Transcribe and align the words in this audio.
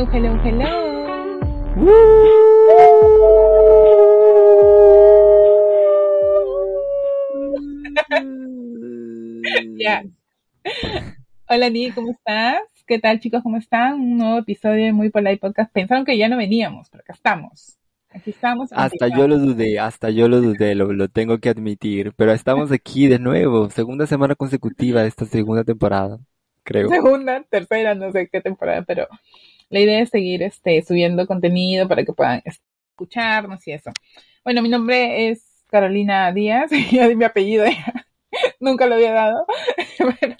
Hello, 0.00 0.10
hello, 0.14 0.32
hello. 0.42 0.64
ya. 9.76 10.02
Hola, 11.50 11.68
Ni, 11.68 11.90
¿cómo 11.90 12.12
estás? 12.12 12.62
¿Qué 12.86 12.98
tal, 12.98 13.20
chicos? 13.20 13.42
¿Cómo 13.42 13.58
están? 13.58 14.00
Un 14.00 14.16
nuevo 14.16 14.38
episodio 14.38 14.86
de 14.86 14.94
Muy 14.94 15.10
Polite 15.10 15.36
Podcast. 15.36 15.70
Pensaron 15.70 16.06
que 16.06 16.16
ya 16.16 16.30
no 16.30 16.38
veníamos, 16.38 16.88
pero 16.88 17.02
acá 17.02 17.12
estamos. 17.12 17.76
Aquí 18.08 18.30
estamos. 18.30 18.70
Hasta 18.72 19.08
yo 19.08 19.28
lo 19.28 19.36
dudé, 19.38 19.78
hasta 19.80 20.08
yo 20.08 20.28
lo 20.28 20.40
dudé, 20.40 20.74
lo, 20.74 20.94
lo 20.94 21.08
tengo 21.08 21.40
que 21.40 21.50
admitir. 21.50 22.14
Pero 22.16 22.32
estamos 22.32 22.72
aquí 22.72 23.06
de 23.06 23.18
nuevo, 23.18 23.68
segunda 23.68 24.06
semana 24.06 24.34
consecutiva 24.34 25.02
de 25.02 25.08
esta 25.08 25.26
segunda 25.26 25.62
temporada, 25.62 26.18
creo. 26.62 26.88
Segunda, 26.88 27.42
tercera, 27.50 27.94
no 27.94 28.10
sé 28.12 28.30
qué 28.32 28.40
temporada, 28.40 28.80
pero 28.80 29.06
la 29.70 29.80
idea 29.80 30.00
es 30.00 30.10
seguir 30.10 30.42
este, 30.42 30.82
subiendo 30.82 31.26
contenido 31.26 31.88
para 31.88 32.04
que 32.04 32.12
puedan 32.12 32.42
escucharnos 32.44 33.66
y 33.66 33.72
eso. 33.72 33.90
Bueno, 34.44 34.62
mi 34.62 34.68
nombre 34.68 35.28
es 35.30 35.64
Carolina 35.68 36.30
Díaz, 36.32 36.70
ya 36.90 37.08
mi 37.08 37.24
apellido, 37.24 37.64
nunca 38.60 38.86
lo 38.86 38.96
había 38.96 39.12
dado. 39.12 39.46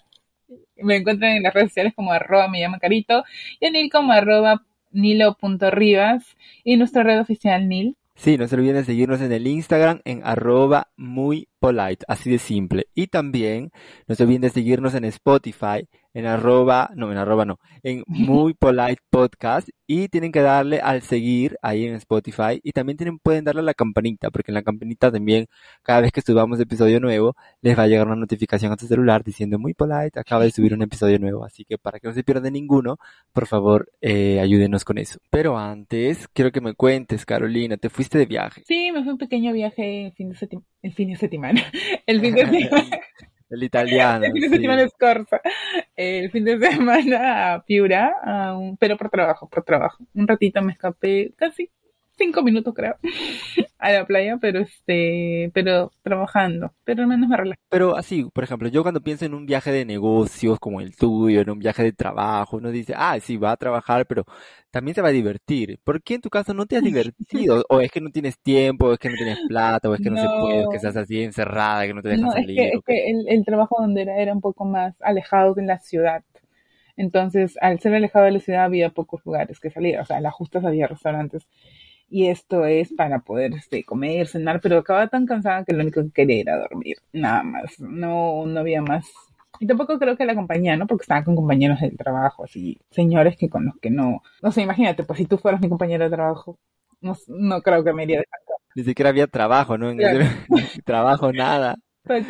me 0.77 0.97
encuentran 0.97 1.37
en 1.37 1.43
las 1.43 1.55
redes 1.55 1.71
sociales 1.71 1.95
como 1.95 2.13
arroba 2.13 2.49
me 2.49 2.61
llama 2.61 2.79
carito 2.79 3.23
y 3.61 3.67
en 3.67 3.75
Nil 3.75 3.91
como 3.91 4.13
arroba 4.13 4.63
nilo.rivas 4.91 6.37
y 6.65 6.77
nuestra 6.77 7.03
red 7.03 7.21
oficial 7.21 7.69
Nil. 7.69 7.97
Sí, 8.17 8.37
no 8.37 8.47
se 8.49 8.57
olviden 8.57 8.77
de 8.77 8.85
seguirnos 8.85 9.23
en 9.23 9.33
el 9.33 9.47
Instagram 9.47 10.01
en 10.05 10.21
arroba 10.25 10.91
muy 10.97 11.49
polite, 11.59 12.05
así 12.07 12.31
de 12.31 12.39
simple. 12.39 12.87
Y 12.95 13.07
también 13.07 13.71
no 14.07 14.15
se 14.15 14.25
olviden 14.25 14.43
de 14.43 14.51
seguirnos 14.51 14.95
en 14.95 15.05
Spotify 15.07 15.89
en 16.15 16.27
arroba, 16.27 16.91
no, 16.95 17.11
en 17.13 17.19
arroba 17.19 17.45
no, 17.45 17.59
en 17.83 18.03
muy 18.07 18.55
polite 18.55 19.03
podcast 19.11 19.69
y 19.87 20.09
tienen 20.09 20.33
que 20.33 20.41
darle 20.41 20.81
al 20.81 21.03
seguir 21.03 21.57
ahí 21.63 21.85
en 21.85 21.95
Spotify 21.97 22.61
y 22.63 22.73
también 22.73 22.97
tienen, 22.97 23.19
pueden 23.19 23.45
darle 23.45 23.61
a 23.61 23.65
la 23.65 23.75
campanita 23.75 24.31
porque 24.31 24.51
en 24.51 24.55
la 24.55 24.63
campanita 24.63 25.11
también 25.11 25.47
cada 25.83 26.01
vez 26.01 26.13
que 26.13 26.23
subamos 26.23 26.61
episodio 26.61 27.01
nuevo 27.01 27.35
les 27.61 27.79
va 27.79 27.85
a 27.85 27.87
llegar 27.89 28.07
una 28.07 28.17
notificación 28.17 28.73
a 28.73 28.77
tu 28.77 28.87
celular 28.87 29.25
diciendo 29.25 29.59
muy 29.59 29.75
polite 29.75 30.19
acaba 30.19 30.45
de 30.45 30.51
subir 30.51 30.75
un 30.75 30.83
episodio 30.83 31.19
nuevo 31.19 31.45
así 31.45 31.65
que 31.65 31.79
para 31.79 31.99
que 31.99 32.09
no 32.09 32.15
se 32.15 32.23
pierdan 32.23 32.53
ninguno 32.53 32.99
por 33.33 33.47
favor 33.47 33.91
eh, 34.01 34.41
ayúdenos 34.41 34.85
con 34.85 34.99
eso. 34.99 35.19
Pero 35.31 35.59
antes 35.59 36.29
quiero 36.29 36.53
que 36.53 36.61
me 36.61 36.75
cuentes 36.75 37.27
Carolina 37.27 37.77
te 37.77 37.91
fuiste 37.91 38.19
de 38.19 38.27
viaje 38.27 38.63
sí 38.67 38.93
me 38.93 39.03
fui 39.03 39.13
un 39.13 39.19
pequeño 39.19 39.53
viaje 39.53 40.07
el 40.07 40.13
fin 40.13 40.31
de, 40.31 40.61
el 40.83 40.93
fin 40.93 41.09
de 41.09 41.17
semana 41.17 41.63
el 42.07 42.21
fin 42.21 42.35
de 42.35 42.47
semana 42.47 43.01
el 43.51 43.63
italiano. 43.63 44.25
El 44.27 44.33
fin 44.33 44.51
de 44.51 44.59
semana 44.59 44.83
es 44.83 44.95
Corsa. 44.99 45.41
El 45.97 46.31
fin 46.31 46.45
de 46.45 46.59
semana 46.59 47.55
a 47.55 47.63
Piura, 47.67 48.15
pero 48.79 48.97
por 48.97 49.11
trabajo, 49.11 49.49
por 49.49 49.65
trabajo. 49.65 50.05
Un 50.15 50.27
ratito 50.27 50.63
me 50.63 50.73
escapé, 50.73 51.33
casi 51.37 51.71
cinco 52.21 52.43
minutos 52.43 52.75
creo, 52.75 52.97
a 53.79 53.93
la 53.93 54.07
playa, 54.07 54.37
pero 54.41 54.61
este, 54.61 55.51
pero 55.55 55.91
trabajando, 56.03 56.75
pero 56.85 57.03
al 57.03 57.09
menos 57.09 57.29
me 57.29 57.37
relajo. 57.37 57.61
Pero 57.71 57.97
así, 57.97 58.25
por 58.33 58.45
ejemplo, 58.45 58.69
yo 58.69 58.83
cuando 58.83 59.01
pienso 59.01 59.25
en 59.25 59.35
un 59.35 59.47
viaje 59.47 59.73
de 59.73 59.85
negocios 59.85 60.59
como 60.61 60.81
el 60.81 60.95
tuyo, 60.95 61.41
en 61.41 61.51
un 61.51 61.59
viaje 61.59 61.83
de 61.83 61.93
trabajo, 61.93 62.59
uno 62.59 62.71
dice, 62.71 62.93
ah, 62.97 63.19
sí, 63.21 63.37
va 63.37 63.53
a 63.53 63.57
trabajar, 63.57 64.07
pero 64.07 64.25
también 64.71 64.95
se 64.95 65.03
va 65.03 65.09
a 65.09 65.13
divertir. 65.13 65.79
¿Por 65.83 66.03
qué 66.03 66.15
en 66.15 66.21
tu 66.21 66.29
caso 66.29 66.53
no 66.53 66.67
te 66.67 66.77
has 66.77 66.83
divertido? 66.85 67.65
o 67.69 67.81
es 67.81 67.91
que 67.91 68.01
no 68.01 68.11
tienes 68.11 68.39
tiempo, 68.39 68.87
o 68.87 68.93
es 68.93 68.99
que 68.99 69.09
no 69.09 69.17
tienes 69.17 69.39
plata, 69.49 69.89
o 69.89 69.95
es 69.95 70.01
que 70.01 70.11
no, 70.11 70.17
se 70.17 70.29
puede, 70.29 70.67
o 70.67 70.71
que 70.71 70.77
estás 70.77 70.97
así 70.97 71.23
encerrada, 71.23 71.87
que 71.87 71.95
no 71.95 72.03
te 72.03 72.11
dejan 72.11 72.27
no, 72.27 72.33
salir. 72.33 72.61
Es 72.61 72.81
que, 72.87 73.11
el, 73.11 73.29
el, 73.29 73.45
trabajo 73.45 73.77
donde 73.81 74.03
era 74.03 74.19
era 74.19 74.33
un 74.35 74.41
poco 74.41 74.65
más 74.65 74.95
alejado 75.01 75.55
de 75.55 75.63
la 75.63 75.79
ciudad. 75.79 76.23
Entonces, 76.97 77.57
al 77.63 77.81
ser 77.81 77.95
alejado 77.95 78.27
de 78.27 78.33
la 78.33 78.41
ciudad 78.41 78.65
había 78.65 78.91
pocos 78.91 79.25
lugares 79.25 79.59
que 79.59 79.71
salir, 79.71 79.99
o 79.99 80.05
sea, 80.05 80.19
a 80.19 80.21
las 80.21 80.35
justas 80.35 80.67
había 80.67 80.87
restaurantes 80.87 81.47
y 82.11 82.27
esto 82.27 82.65
es 82.67 82.93
para 82.93 83.21
poder 83.21 83.55
este, 83.55 83.85
comer, 83.85 84.27
cenar, 84.27 84.61
pero 84.61 84.79
acababa 84.79 85.07
tan 85.07 85.27
cansada 85.27 85.65
que 85.65 85.73
lo 85.73 85.83
único 85.83 86.03
que 86.03 86.11
quería 86.11 86.41
era 86.41 86.59
dormir, 86.59 86.97
nada 87.13 87.43
más, 87.45 87.79
no, 87.79 88.45
no 88.47 88.61
había 88.61 88.83
más. 88.83 89.07
Y 89.61 89.67
tampoco 89.67 89.99
creo 89.99 90.17
que 90.17 90.25
la 90.25 90.35
compañía, 90.35 90.77
¿no? 90.77 90.87
Porque 90.87 91.03
estaba 91.03 91.23
con 91.23 91.37
compañeros 91.37 91.81
del 91.81 91.97
trabajo, 91.97 92.45
así, 92.45 92.79
señores 92.91 93.37
que 93.37 93.49
con 93.49 93.67
los 93.67 93.77
que 93.81 93.91
no, 93.91 94.23
no 94.43 94.53
sé, 94.53 94.63
imagínate, 94.63 95.05
pues 95.05 95.19
si 95.19 95.27
tú 95.27 95.39
fueras 95.39 95.61
mi 95.61 95.69
compañero 95.69 96.05
de 96.05 96.11
trabajo, 96.11 96.59
no, 97.01 97.17
no 97.29 97.63
creo 97.63 97.85
que 97.85 97.93
me 97.93 98.03
iría 98.03 98.19
de 98.19 98.27
Ni 98.75 98.85
siquiera 98.85 99.11
había 99.11 99.27
trabajo, 99.27 99.79
¿no? 99.79 99.93
trabajo, 100.85 101.33
nada. 101.33 101.77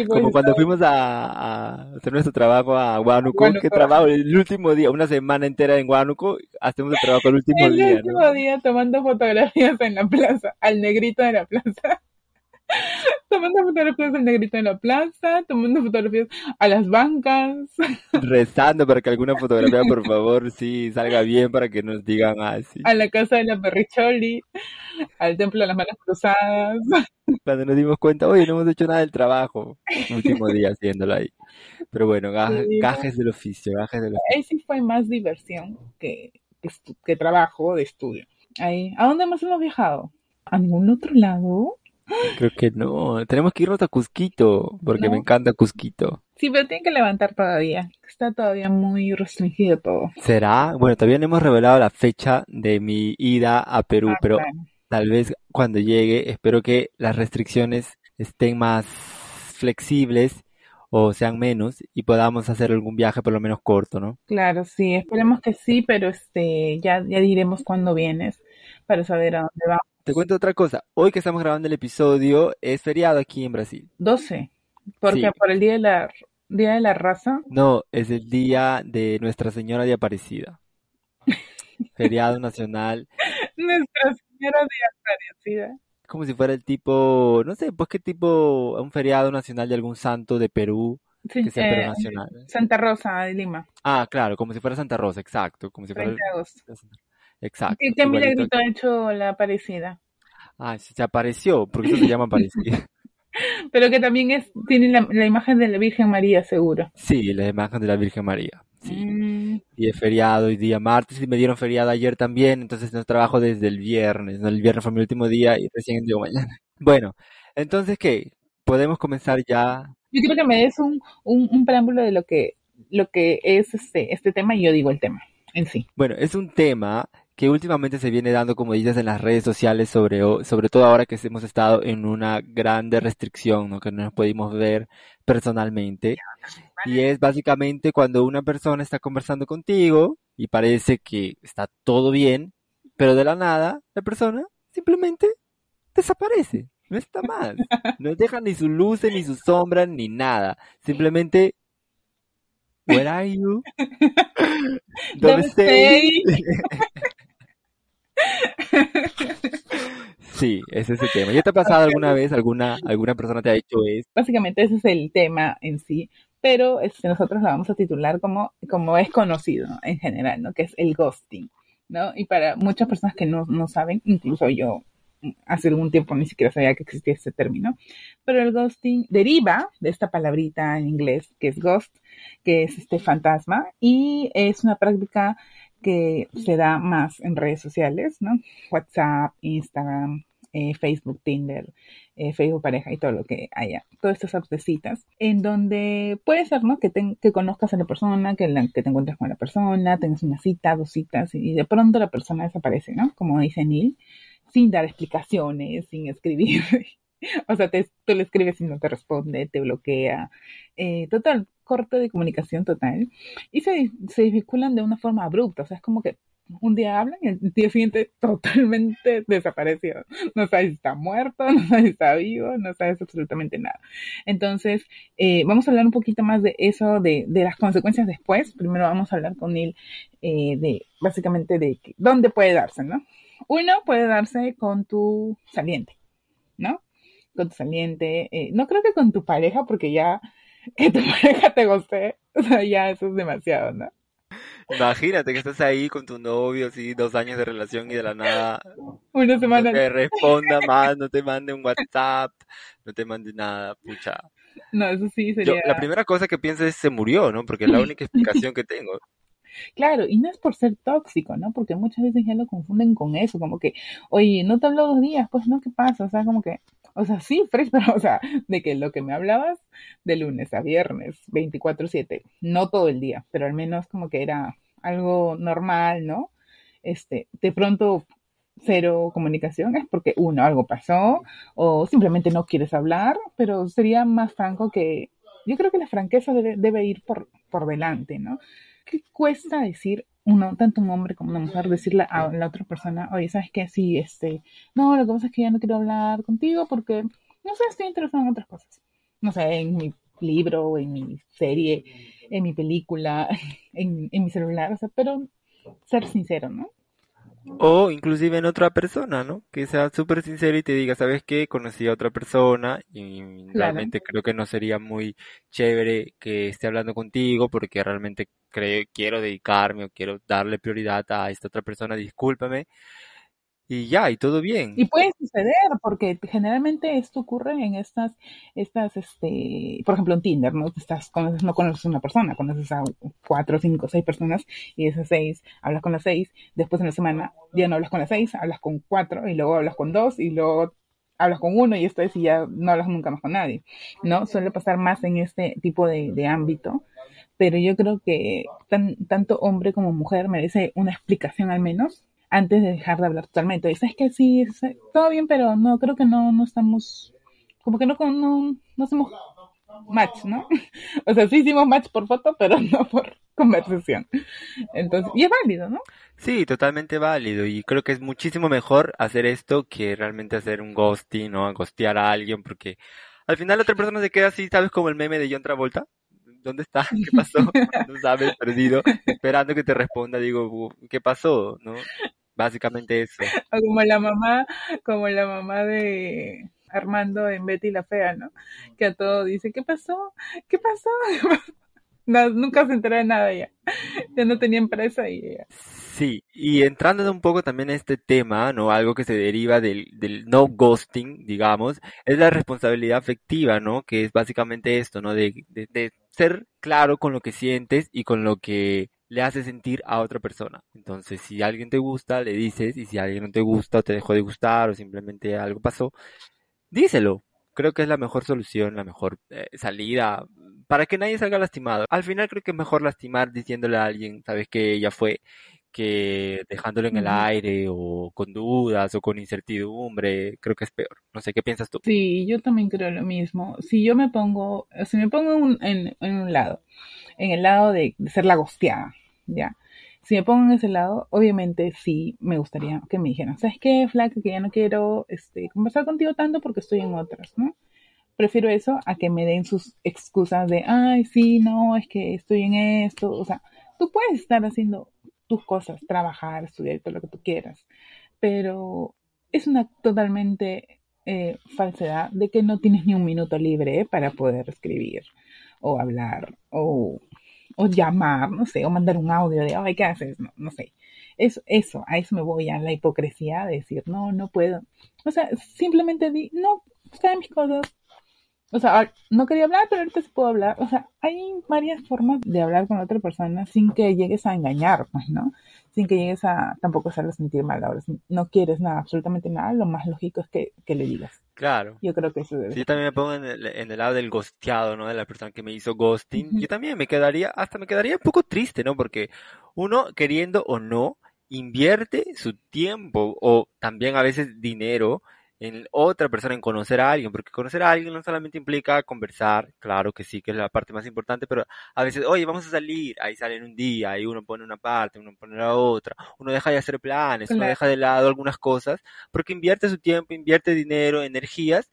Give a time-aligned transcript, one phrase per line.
[0.09, 5.07] Como cuando fuimos a, hacer nuestro trabajo a Huánuco, que trabajo el último día, una
[5.07, 7.91] semana entera en Huánuco, hacemos el trabajo el último día.
[7.91, 12.03] El último día tomando fotografías en la plaza, al negrito de la plaza.
[13.29, 17.57] tomando fotografías al negrito en la plaza, tomando fotografías a las bancas.
[18.13, 22.81] Rezando para que alguna fotografía, por favor, sí, salga bien para que nos digan así.
[22.85, 24.41] a la casa de la perricholi,
[25.19, 26.79] al templo de las manos cruzadas.
[27.45, 29.79] Cuando nos dimos cuenta, oye, no hemos hecho nada del trabajo.
[30.15, 31.29] Último día haciéndolo ahí.
[31.91, 34.37] Pero bueno, gajes del oficio, gajes del oficio.
[34.37, 36.33] Ahí sí fue más diversión que,
[37.05, 38.25] que, trabajo de estudio.
[38.59, 40.13] Ahí, ¿a dónde más hemos viajado?
[40.45, 41.77] ¿A ningún otro lado?
[42.39, 43.25] Creo que no.
[43.27, 46.23] Tenemos que irnos a Cusquito, porque me encanta Cusquito.
[46.37, 47.91] Sí, pero tiene que levantar todavía.
[48.09, 50.11] Está todavía muy restringido todo.
[50.23, 50.75] ¿Será?
[50.79, 54.39] Bueno, todavía no hemos revelado la fecha de mi ida a Perú, ah, pero
[54.89, 60.45] tal vez cuando llegue, espero que las restricciones estén más flexibles
[60.91, 64.19] o sean menos y podamos hacer algún viaje por lo menos corto, ¿no?
[64.27, 68.43] Claro, sí, esperemos que sí, pero este ya, ya diremos cuándo vienes
[68.87, 69.90] para saber a dónde vamos.
[70.11, 70.83] Te cuento otra cosa.
[70.95, 73.89] Hoy que estamos grabando el episodio es feriado aquí en Brasil.
[73.99, 74.51] 12.
[74.99, 76.11] Porque por el día de la
[76.49, 77.43] día de la raza.
[77.47, 80.59] No, es el día de Nuestra Señora de Aparecida.
[81.95, 83.07] feriado nacional.
[83.57, 85.79] Nuestra Señora de Aparecida.
[86.09, 89.95] Como si fuera el tipo, no sé, pues qué tipo, un feriado nacional de algún
[89.95, 90.99] santo de Perú.
[91.33, 92.31] que sea eh, nacional.
[92.49, 93.69] Santa Rosa de Lima.
[93.85, 95.71] Ah, claro, como si fuera Santa Rosa, exacto.
[95.71, 96.17] Como si fuera.
[97.41, 97.77] Exacto.
[97.79, 100.01] ¿Qué, qué milagrito ha hecho la Aparecida?
[100.59, 102.87] Ah, se apareció, porque eso se llama Aparecida.
[103.73, 106.91] Pero que también es tiene la, imagen de la Virgen María, seguro.
[106.95, 108.65] Sí, la imagen de la Virgen María.
[108.81, 108.95] Sí.
[108.95, 109.61] Mm.
[109.77, 113.41] Y es feriado y día martes y me dieron feriado ayer también, entonces no trabajo
[113.41, 114.41] desde el viernes.
[114.43, 116.59] El viernes fue mi último día y recién llegó mañana.
[116.83, 117.15] Bueno,
[117.55, 118.31] entonces, ¿qué?
[118.65, 119.85] Podemos comenzar ya.
[120.11, 122.55] Yo quiero que me des un, un, un preámbulo de lo que,
[122.89, 125.21] lo que es este, este tema y yo digo el tema
[125.53, 125.87] en sí.
[125.95, 127.07] Bueno, es un tema
[127.41, 131.07] que últimamente se viene dando, como dices, en las redes sociales, sobre, sobre todo ahora
[131.07, 133.81] que hemos estado en una grande restricción, ¿no?
[133.81, 134.89] que no nos pudimos ver
[135.25, 136.19] personalmente.
[136.85, 142.53] Y es básicamente cuando una persona está conversando contigo y parece que está todo bien,
[142.97, 145.27] pero de la nada la persona simplemente
[145.95, 146.69] desaparece.
[146.91, 147.55] No está más.
[147.99, 150.59] No deja ni su luz, ni su sombra, ni nada.
[150.85, 151.55] Simplemente
[152.87, 153.63] Where are you?
[155.17, 156.23] ¿Dónde
[160.41, 161.33] Sí, ese es el tema.
[161.33, 164.09] ¿Ya te ha pasado alguna vez, alguna, alguna persona te ha dicho eso?
[164.15, 166.09] Básicamente ese es el tema en sí,
[166.41, 170.55] pero este, nosotros lo vamos a titular como, como es conocido en general, ¿no?
[170.55, 171.51] Que es el ghosting,
[171.89, 172.13] ¿no?
[172.17, 174.83] Y para muchas personas que no, no saben, incluso yo
[175.45, 177.77] hace algún tiempo ni siquiera sabía que existía este término,
[178.25, 181.95] pero el ghosting deriva de esta palabrita en inglés que es ghost,
[182.43, 185.37] que es este fantasma, y es una práctica
[185.83, 188.39] que se da más en redes sociales, ¿no?
[188.71, 191.73] WhatsApp, Instagram, eh, Facebook, Tinder,
[192.17, 196.21] eh, Facebook pareja y todo lo que haya, todas estas apps de citas, en donde
[196.25, 196.79] puede ser, ¿no?
[196.79, 196.91] Que,
[197.21, 200.77] que conozcas a la persona, que, que te encuentres con la persona, tengas una cita,
[200.77, 203.15] dos citas y de pronto la persona desaparece, ¿no?
[203.15, 203.97] Como dice Neil,
[204.53, 206.63] sin dar explicaciones, sin escribir.
[207.49, 210.31] o sea, te, tú le escribes y no te responde, te bloquea.
[210.77, 213.11] Eh, total, corte de comunicación total.
[213.53, 215.63] Y se, se desvinculan de una forma abrupta.
[215.63, 216.19] O sea, es como que
[216.61, 220.05] un día hablan y el día siguiente totalmente desaparecido.
[220.35, 223.81] No sabes si está muerto, no sabes si está vivo, no sabes absolutamente nada.
[224.27, 224.85] Entonces,
[225.17, 228.53] eh, vamos a hablar un poquito más de eso, de, de, las consecuencias después.
[228.55, 229.77] Primero vamos a hablar con él
[230.23, 233.05] eh, de básicamente de dónde puede darse, ¿no?
[233.49, 235.97] Uno puede darse con tu saliente,
[236.57, 236.83] ¿no?
[237.41, 238.29] Con tu saliente.
[238.33, 240.21] Eh, no creo que con tu pareja, porque ya
[240.77, 243.91] que tu pareja te goce, o sea, ya eso es demasiado, ¿no?
[244.69, 248.15] Imagínate que estás ahí con tu novio, así, dos años de relación y de la
[248.15, 248.61] nada.
[249.13, 249.73] Una semana.
[249.73, 252.31] No te responda más, no te mande un WhatsApp,
[252.85, 254.21] no te mande nada, pucha.
[254.73, 255.55] No, eso sí sería.
[255.55, 257.47] Yo, la primera cosa que pienso es se murió, ¿no?
[257.47, 258.93] Porque es la única explicación que tengo.
[259.75, 261.53] Claro, y no es por ser tóxico, ¿no?
[261.53, 263.75] Porque muchas veces ya lo confunden con eso, como que,
[264.11, 266.05] oye, no te hablo dos días, pues no, ¿qué pasa?
[266.05, 266.61] O sea, como que,
[266.95, 269.59] o sea, sí, fresh, pero, o sea, de que lo que me hablabas
[270.05, 274.57] de lunes a viernes, 24/7, no todo el día, pero al menos como que era
[274.83, 276.31] algo normal, ¿no?
[276.83, 278.07] Este, de pronto
[278.63, 281.23] cero comunicación es porque uno, algo pasó
[281.55, 285.11] o simplemente no quieres hablar, pero sería más franco que
[285.47, 288.39] yo creo que la franqueza debe, ir por, por delante, ¿no?
[288.85, 293.09] ¿Qué cuesta decir uno, tanto un hombre como una mujer, decirle a la otra persona,
[293.13, 293.69] oye, ¿sabes qué?
[293.69, 294.43] Sí, este,
[294.75, 297.87] no, lo que pasa es que ya no quiero hablar contigo porque, no sé, estoy
[297.89, 298.81] interesado en otras cosas.
[299.21, 301.85] No sé, en mi libro, en mi serie,
[302.31, 303.29] en mi película,
[303.73, 305.29] en, en mi celular, o sea, pero
[305.87, 306.71] ser sincero, ¿no?
[307.59, 309.45] O inclusive en otra persona, ¿no?
[309.51, 311.47] Que sea súper sincero y te diga, ¿sabes qué?
[311.47, 313.23] Conocí a otra persona y
[313.55, 315.15] realmente creo que no sería muy
[315.51, 321.31] chévere que esté hablando contigo porque realmente creo, quiero dedicarme o quiero darle prioridad a
[321.31, 322.67] esta otra persona, discúlpame
[323.73, 324.75] y ya, y todo bien.
[324.77, 328.11] Y puede suceder, porque generalmente esto ocurre en estas,
[328.57, 330.73] estas, este, por ejemplo, en Tinder, ¿no?
[330.77, 332.83] Estás, conoces, no conoces a una persona, conoces a
[333.25, 334.45] cuatro, cinco, seis personas,
[334.75, 338.01] y esas seis, hablas con las seis, después en la semana ya no hablas con
[338.01, 340.75] las seis, hablas con cuatro, y luego hablas con dos, y luego
[341.17, 343.63] hablas con uno, y esto es, y ya no hablas nunca más con nadie,
[344.03, 344.27] ¿no?
[344.27, 346.83] Suele pasar más en este tipo de, de ámbito,
[347.41, 352.63] pero yo creo que tan, tanto hombre como mujer merece una explicación al menos antes
[352.63, 353.69] de dejar de hablar totalmente.
[353.69, 354.45] Dices que sí,
[354.93, 357.15] todo bien, pero no, creo que no, no estamos,
[357.63, 359.11] como que no, no, no hacemos
[359.89, 360.47] match, ¿no?
[361.07, 364.07] O sea, sí hicimos match por foto, pero no por conversación.
[364.75, 365.81] Entonces, y es válido, ¿no?
[366.19, 367.47] Sí, totalmente válido.
[367.47, 371.51] Y creo que es muchísimo mejor hacer esto que realmente hacer un ghosting, ¿no?
[371.55, 372.77] Ghostear a alguien, porque
[373.27, 374.71] al final la otra persona se queda así, ¿sabes?
[374.71, 375.87] Como el meme de John Travolta.
[376.43, 376.87] ¿Dónde está?
[376.91, 377.39] ¿Qué pasó?
[377.89, 380.19] No sabes, perdido, esperando que te responda.
[380.19, 381.59] Digo, ¿qué pasó?
[381.63, 381.75] ¿No?
[382.37, 383.23] Básicamente eso.
[383.51, 384.47] como la mamá,
[384.85, 388.33] como la mamá de Armando en Betty la Fea, ¿no?
[388.79, 390.15] Que a todo dice, ¿qué pasó?
[390.49, 390.91] ¿Qué pasó?
[392.07, 393.51] No, nunca se entera de nada ya.
[394.17, 395.47] Ya no tenía empresa y ya.
[395.97, 398.71] Sí, y entrando un poco también a este tema, ¿no?
[398.71, 403.83] Algo que se deriva del, del no ghosting, digamos, es la responsabilidad afectiva, ¿no?
[403.83, 405.15] Que es básicamente esto, ¿no?
[405.15, 409.83] De, de, ser claro con lo que sientes y con lo que le hace sentir
[409.85, 410.63] a otra persona.
[410.75, 413.93] Entonces, si alguien te gusta, le dices, y si alguien no te gusta o te
[413.95, 415.93] dejó de gustar o simplemente algo pasó,
[416.71, 417.25] díselo.
[417.55, 420.25] Creo que es la mejor solución, la mejor eh, salida
[420.71, 421.85] para que nadie salga lastimado.
[421.91, 425.21] Al final creo que es mejor lastimar diciéndole a alguien, sabes que ella fue,
[425.73, 430.97] que dejándolo en el aire o con dudas o con incertidumbre, creo que es peor.
[431.15, 431.79] No sé, ¿qué piensas tú?
[431.83, 433.57] Sí, yo también creo lo mismo.
[433.61, 436.63] Si yo me pongo, si me pongo en, en, un lado,
[437.19, 438.95] en el lado de, de ser la gosteada,
[439.27, 439.57] ¿ya?
[440.03, 443.87] Si me pongo en ese lado, obviamente sí me gustaría que me dijeran, ¿sabes qué,
[443.89, 444.21] flaca?
[444.23, 447.55] Que ya no quiero este, conversar contigo tanto porque estoy en otras, ¿no?
[448.17, 452.43] Prefiero eso a que me den sus excusas de, ay, sí, no, es que estoy
[452.43, 453.13] en esto.
[453.13, 453.43] O sea,
[453.79, 454.91] tú puedes estar haciendo
[455.31, 457.67] tus cosas, trabajar, estudiar, todo lo que tú quieras.
[458.21, 458.95] pero
[459.33, 464.49] es una totalmente eh, falsedad de que no tienes ni un minuto libre para poder
[464.49, 465.05] escribir
[465.61, 467.01] o hablar o,
[467.57, 470.19] o, llamar, no sé, o mandar un audio de, ay, ¿qué haces?
[470.19, 470.73] No, no sé.
[471.17, 474.63] Es, eso, a eso me voy a la hipocresía de decir, no, no puedo.
[475.05, 477.63] O sea, simplemente di, no, están mis cosas,
[478.53, 480.57] o sea, no quería hablar, pero ahorita sí puedo hablar.
[480.59, 484.89] O sea, hay varias formas de hablar con otra persona sin que llegues a engañar,
[484.91, 485.33] pues, ¿no?
[485.71, 487.63] Sin que llegues a tampoco hacerlo sentir mal.
[487.63, 491.23] Ahora, si no quieres nada, absolutamente nada, lo más lógico es que, que le digas.
[491.35, 491.79] Claro.
[491.81, 493.95] Yo creo que eso debe Sí, yo también me pongo en el, en el lado
[493.95, 494.89] del ghosteado, ¿no?
[494.89, 496.27] De la persona que me hizo ghosting.
[496.27, 496.39] Ujú.
[496.41, 498.77] Yo también me quedaría, hasta me quedaría un poco triste, ¿no?
[498.77, 499.11] Porque
[499.55, 505.03] uno, queriendo o no, invierte su tiempo o también a veces dinero
[505.41, 509.53] en otra persona, en conocer a alguien, porque conocer a alguien no solamente implica conversar,
[509.59, 511.45] claro que sí, que es la parte más importante, pero
[511.75, 514.99] a veces, oye, vamos a salir, ahí salen un día, ahí uno pone una parte,
[515.01, 517.49] uno pone la otra, uno deja de hacer planes, uno Claro.
[517.49, 521.71] deja de lado algunas cosas, porque invierte su tiempo, invierte dinero, energías,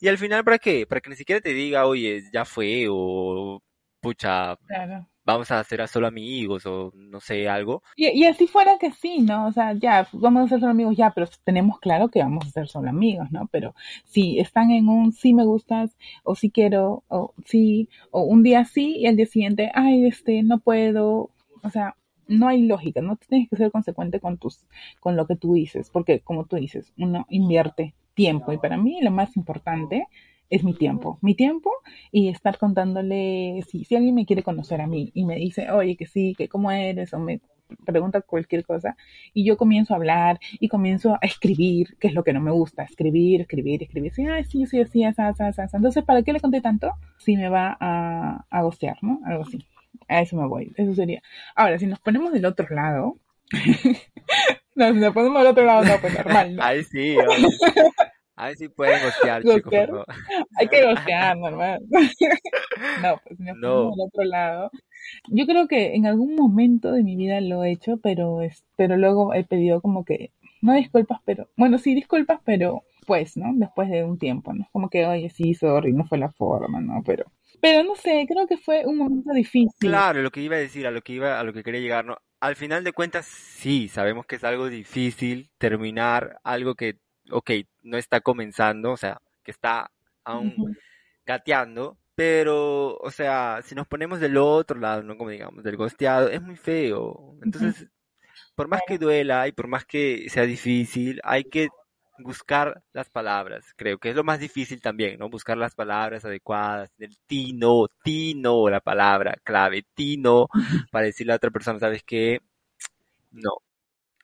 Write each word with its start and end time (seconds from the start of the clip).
y 0.00 0.08
al 0.08 0.18
final, 0.18 0.44
¿para 0.44 0.58
qué? 0.58 0.86
Para 0.86 1.00
que 1.00 1.10
ni 1.10 1.16
siquiera 1.16 1.40
te 1.40 1.50
diga, 1.54 1.86
oye, 1.86 2.22
ya 2.32 2.44
fue, 2.44 2.86
o 2.90 3.62
pucha, 4.00 4.56
Claro. 4.66 5.08
Vamos 5.28 5.50
a 5.50 5.60
hacer 5.60 5.82
a 5.82 5.86
solo 5.86 6.06
amigos, 6.06 6.64
o 6.64 6.90
no 6.94 7.20
sé, 7.20 7.50
algo. 7.50 7.82
Y, 7.96 8.08
y 8.08 8.24
así 8.24 8.46
fuera 8.46 8.78
que 8.78 8.90
sí, 8.92 9.20
¿no? 9.20 9.46
O 9.48 9.52
sea, 9.52 9.74
ya, 9.74 10.08
vamos 10.12 10.46
a 10.46 10.48
ser 10.48 10.60
solo 10.60 10.70
amigos, 10.70 10.96
ya, 10.96 11.10
pero 11.10 11.28
tenemos 11.44 11.78
claro 11.80 12.08
que 12.08 12.20
vamos 12.20 12.46
a 12.46 12.50
ser 12.50 12.66
solo 12.66 12.88
amigos, 12.88 13.30
¿no? 13.30 13.46
Pero 13.52 13.74
si 14.06 14.40
están 14.40 14.70
en 14.70 14.88
un 14.88 15.12
sí 15.12 15.34
me 15.34 15.44
gustas, 15.44 15.94
o 16.24 16.34
sí 16.34 16.50
quiero, 16.50 17.04
o 17.08 17.34
sí, 17.44 17.90
o 18.10 18.22
un 18.22 18.42
día 18.42 18.64
sí, 18.64 18.96
y 18.96 19.06
al 19.06 19.16
día 19.16 19.26
siguiente, 19.26 19.70
ay, 19.74 20.06
este, 20.06 20.42
no 20.42 20.60
puedo, 20.60 21.30
o 21.62 21.70
sea, 21.70 21.94
no 22.26 22.48
hay 22.48 22.62
lógica, 22.62 23.02
no 23.02 23.16
tienes 23.16 23.50
que 23.50 23.56
ser 23.56 23.70
consecuente 23.70 24.20
con 24.20 24.38
tus, 24.38 24.64
con 24.98 25.14
lo 25.14 25.26
que 25.26 25.36
tú 25.36 25.52
dices, 25.52 25.90
porque 25.90 26.20
como 26.20 26.46
tú 26.46 26.56
dices, 26.56 26.90
uno 26.96 27.26
invierte 27.28 27.94
tiempo, 28.14 28.54
y 28.54 28.58
para 28.58 28.78
mí 28.78 28.98
lo 29.02 29.10
más 29.10 29.36
importante 29.36 30.06
es 30.50 30.64
mi 30.64 30.74
tiempo, 30.74 31.18
mi 31.20 31.34
tiempo 31.34 31.70
y 32.10 32.28
estar 32.28 32.58
contándole, 32.58 33.62
si, 33.68 33.84
si 33.84 33.96
alguien 33.96 34.14
me 34.14 34.26
quiere 34.26 34.42
conocer 34.42 34.80
a 34.80 34.86
mí 34.86 35.10
y 35.14 35.24
me 35.24 35.36
dice, 35.36 35.70
oye, 35.70 35.96
que 35.96 36.06
sí, 36.06 36.34
que 36.36 36.48
cómo 36.48 36.70
eres, 36.70 37.12
o 37.12 37.18
me 37.18 37.40
pregunta 37.84 38.22
cualquier 38.22 38.64
cosa, 38.64 38.96
y 39.34 39.44
yo 39.44 39.56
comienzo 39.56 39.92
a 39.92 39.98
hablar 39.98 40.40
y 40.58 40.68
comienzo 40.68 41.14
a 41.14 41.26
escribir, 41.26 41.96
que 41.98 42.08
es 42.08 42.14
lo 42.14 42.24
que 42.24 42.32
no 42.32 42.40
me 42.40 42.50
gusta, 42.50 42.84
escribir, 42.84 43.42
escribir, 43.42 43.82
escribir, 43.82 44.12
sí, 44.12 44.26
ay, 44.26 44.44
sí, 44.44 44.66
sí, 44.66 44.82
sí, 44.86 45.04
así, 45.04 45.22
así, 45.22 45.42
así. 45.42 45.76
entonces, 45.76 46.04
¿para 46.04 46.22
qué 46.22 46.32
le 46.32 46.40
conté 46.40 46.60
tanto? 46.60 46.92
Si 47.18 47.36
me 47.36 47.48
va 47.48 47.76
a, 47.78 48.46
a 48.48 48.62
gostear, 48.62 48.96
¿no? 49.02 49.20
Algo 49.26 49.42
así. 49.42 49.58
A 50.08 50.22
eso 50.22 50.36
me 50.36 50.46
voy, 50.46 50.72
eso 50.76 50.94
sería. 50.94 51.22
Ahora, 51.54 51.78
si 51.78 51.86
nos 51.86 52.00
ponemos 52.00 52.32
del 52.32 52.46
otro 52.46 52.66
lado, 52.74 53.18
no, 54.74 54.92
si 54.92 54.98
nos 54.98 55.12
ponemos 55.12 55.38
del 55.42 55.50
otro 55.50 55.64
lado, 55.64 55.84
no, 55.84 56.00
pues 56.00 56.14
normal, 56.14 56.56
¿no? 56.56 56.62
Ahí 56.64 56.84
sí, 56.84 57.16
oye. 58.38 58.48
Ahí 58.48 58.54
sí 58.56 58.68
pueden 58.68 59.02
gostear, 59.02 59.42
chicos, 59.42 59.74
favor. 59.74 60.04
Hay 60.56 60.68
que 60.68 60.84
gostear, 60.94 61.36
normal. 61.36 61.80
no, 63.02 63.20
pues 63.24 63.36
si 63.38 63.44
nos 63.44 63.56
No. 63.58 63.90
del 63.90 64.00
otro 64.06 64.24
lado. 64.24 64.70
Yo 65.28 65.46
creo 65.46 65.68
que 65.68 65.94
en 65.94 66.06
algún 66.06 66.34
momento 66.34 66.92
de 66.92 67.02
mi 67.02 67.16
vida 67.16 67.40
lo 67.40 67.64
he 67.64 67.72
hecho, 67.72 67.98
pero, 68.02 68.42
es, 68.42 68.64
pero 68.76 68.96
luego 68.96 69.34
he 69.34 69.44
pedido 69.44 69.80
como 69.80 70.04
que, 70.04 70.32
no 70.60 70.74
disculpas, 70.74 71.20
pero, 71.24 71.48
bueno, 71.56 71.78
sí 71.78 71.94
disculpas, 71.94 72.40
pero 72.44 72.82
pues, 73.06 73.38
¿no? 73.38 73.52
Después 73.54 73.88
de 73.88 74.04
un 74.04 74.18
tiempo, 74.18 74.52
¿no? 74.52 74.68
Como 74.70 74.90
que, 74.90 75.06
oye, 75.06 75.30
sí, 75.30 75.54
sorry, 75.54 75.94
no 75.94 76.04
fue 76.04 76.18
la 76.18 76.30
forma, 76.30 76.78
¿no? 76.80 77.02
Pero, 77.06 77.24
pero 77.60 77.82
no 77.82 77.94
sé, 77.94 78.26
creo 78.28 78.46
que 78.46 78.58
fue 78.58 78.84
un 78.84 78.98
momento 78.98 79.32
difícil. 79.32 79.72
Claro, 79.78 80.20
lo 80.20 80.30
que 80.30 80.42
iba 80.42 80.56
a 80.56 80.58
decir, 80.58 80.86
a 80.86 80.90
lo 80.90 81.00
que 81.00 81.14
iba, 81.14 81.40
a 81.40 81.44
lo 81.44 81.54
que 81.54 81.62
quería 81.62 81.80
llegar, 81.80 82.04
¿no? 82.04 82.18
Al 82.40 82.54
final 82.54 82.84
de 82.84 82.92
cuentas, 82.92 83.24
sí, 83.24 83.88
sabemos 83.88 84.26
que 84.26 84.36
es 84.36 84.44
algo 84.44 84.68
difícil 84.68 85.50
terminar 85.56 86.38
algo 86.44 86.74
que, 86.74 86.98
ok, 87.30 87.50
no 87.82 87.96
está 87.96 88.20
comenzando, 88.20 88.92
o 88.92 88.96
sea, 88.96 89.20
que 89.42 89.50
está 89.50 89.90
aún 90.24 90.76
gateando, 91.26 91.98
pero, 92.14 92.96
o 92.96 93.10
sea, 93.10 93.60
si 93.62 93.74
nos 93.74 93.86
ponemos 93.86 94.20
del 94.20 94.36
otro 94.38 94.78
lado, 94.80 95.02
¿no? 95.02 95.16
Como 95.16 95.30
digamos, 95.30 95.62
del 95.64 95.76
gosteado, 95.76 96.28
es 96.28 96.42
muy 96.42 96.56
feo. 96.56 97.36
Entonces, 97.42 97.86
por 98.54 98.68
más 98.68 98.80
que 98.86 98.98
duela 98.98 99.46
y 99.48 99.52
por 99.52 99.68
más 99.68 99.84
que 99.86 100.28
sea 100.28 100.44
difícil, 100.44 101.20
hay 101.24 101.44
que 101.44 101.68
buscar 102.18 102.82
las 102.92 103.08
palabras. 103.10 103.72
Creo 103.76 103.98
que 103.98 104.10
es 104.10 104.16
lo 104.16 104.24
más 104.24 104.40
difícil 104.40 104.80
también, 104.82 105.18
¿no? 105.18 105.28
Buscar 105.30 105.56
las 105.56 105.74
palabras 105.74 106.24
adecuadas, 106.24 106.90
el 106.98 107.16
tino, 107.26 107.86
tino, 108.02 108.68
la 108.68 108.80
palabra 108.80 109.36
clave, 109.44 109.84
tino, 109.94 110.48
para 110.90 111.06
decirle 111.06 111.32
a 111.34 111.36
otra 111.36 111.50
persona, 111.50 111.78
¿sabes 111.78 112.02
qué? 112.04 112.40
No. 113.30 113.58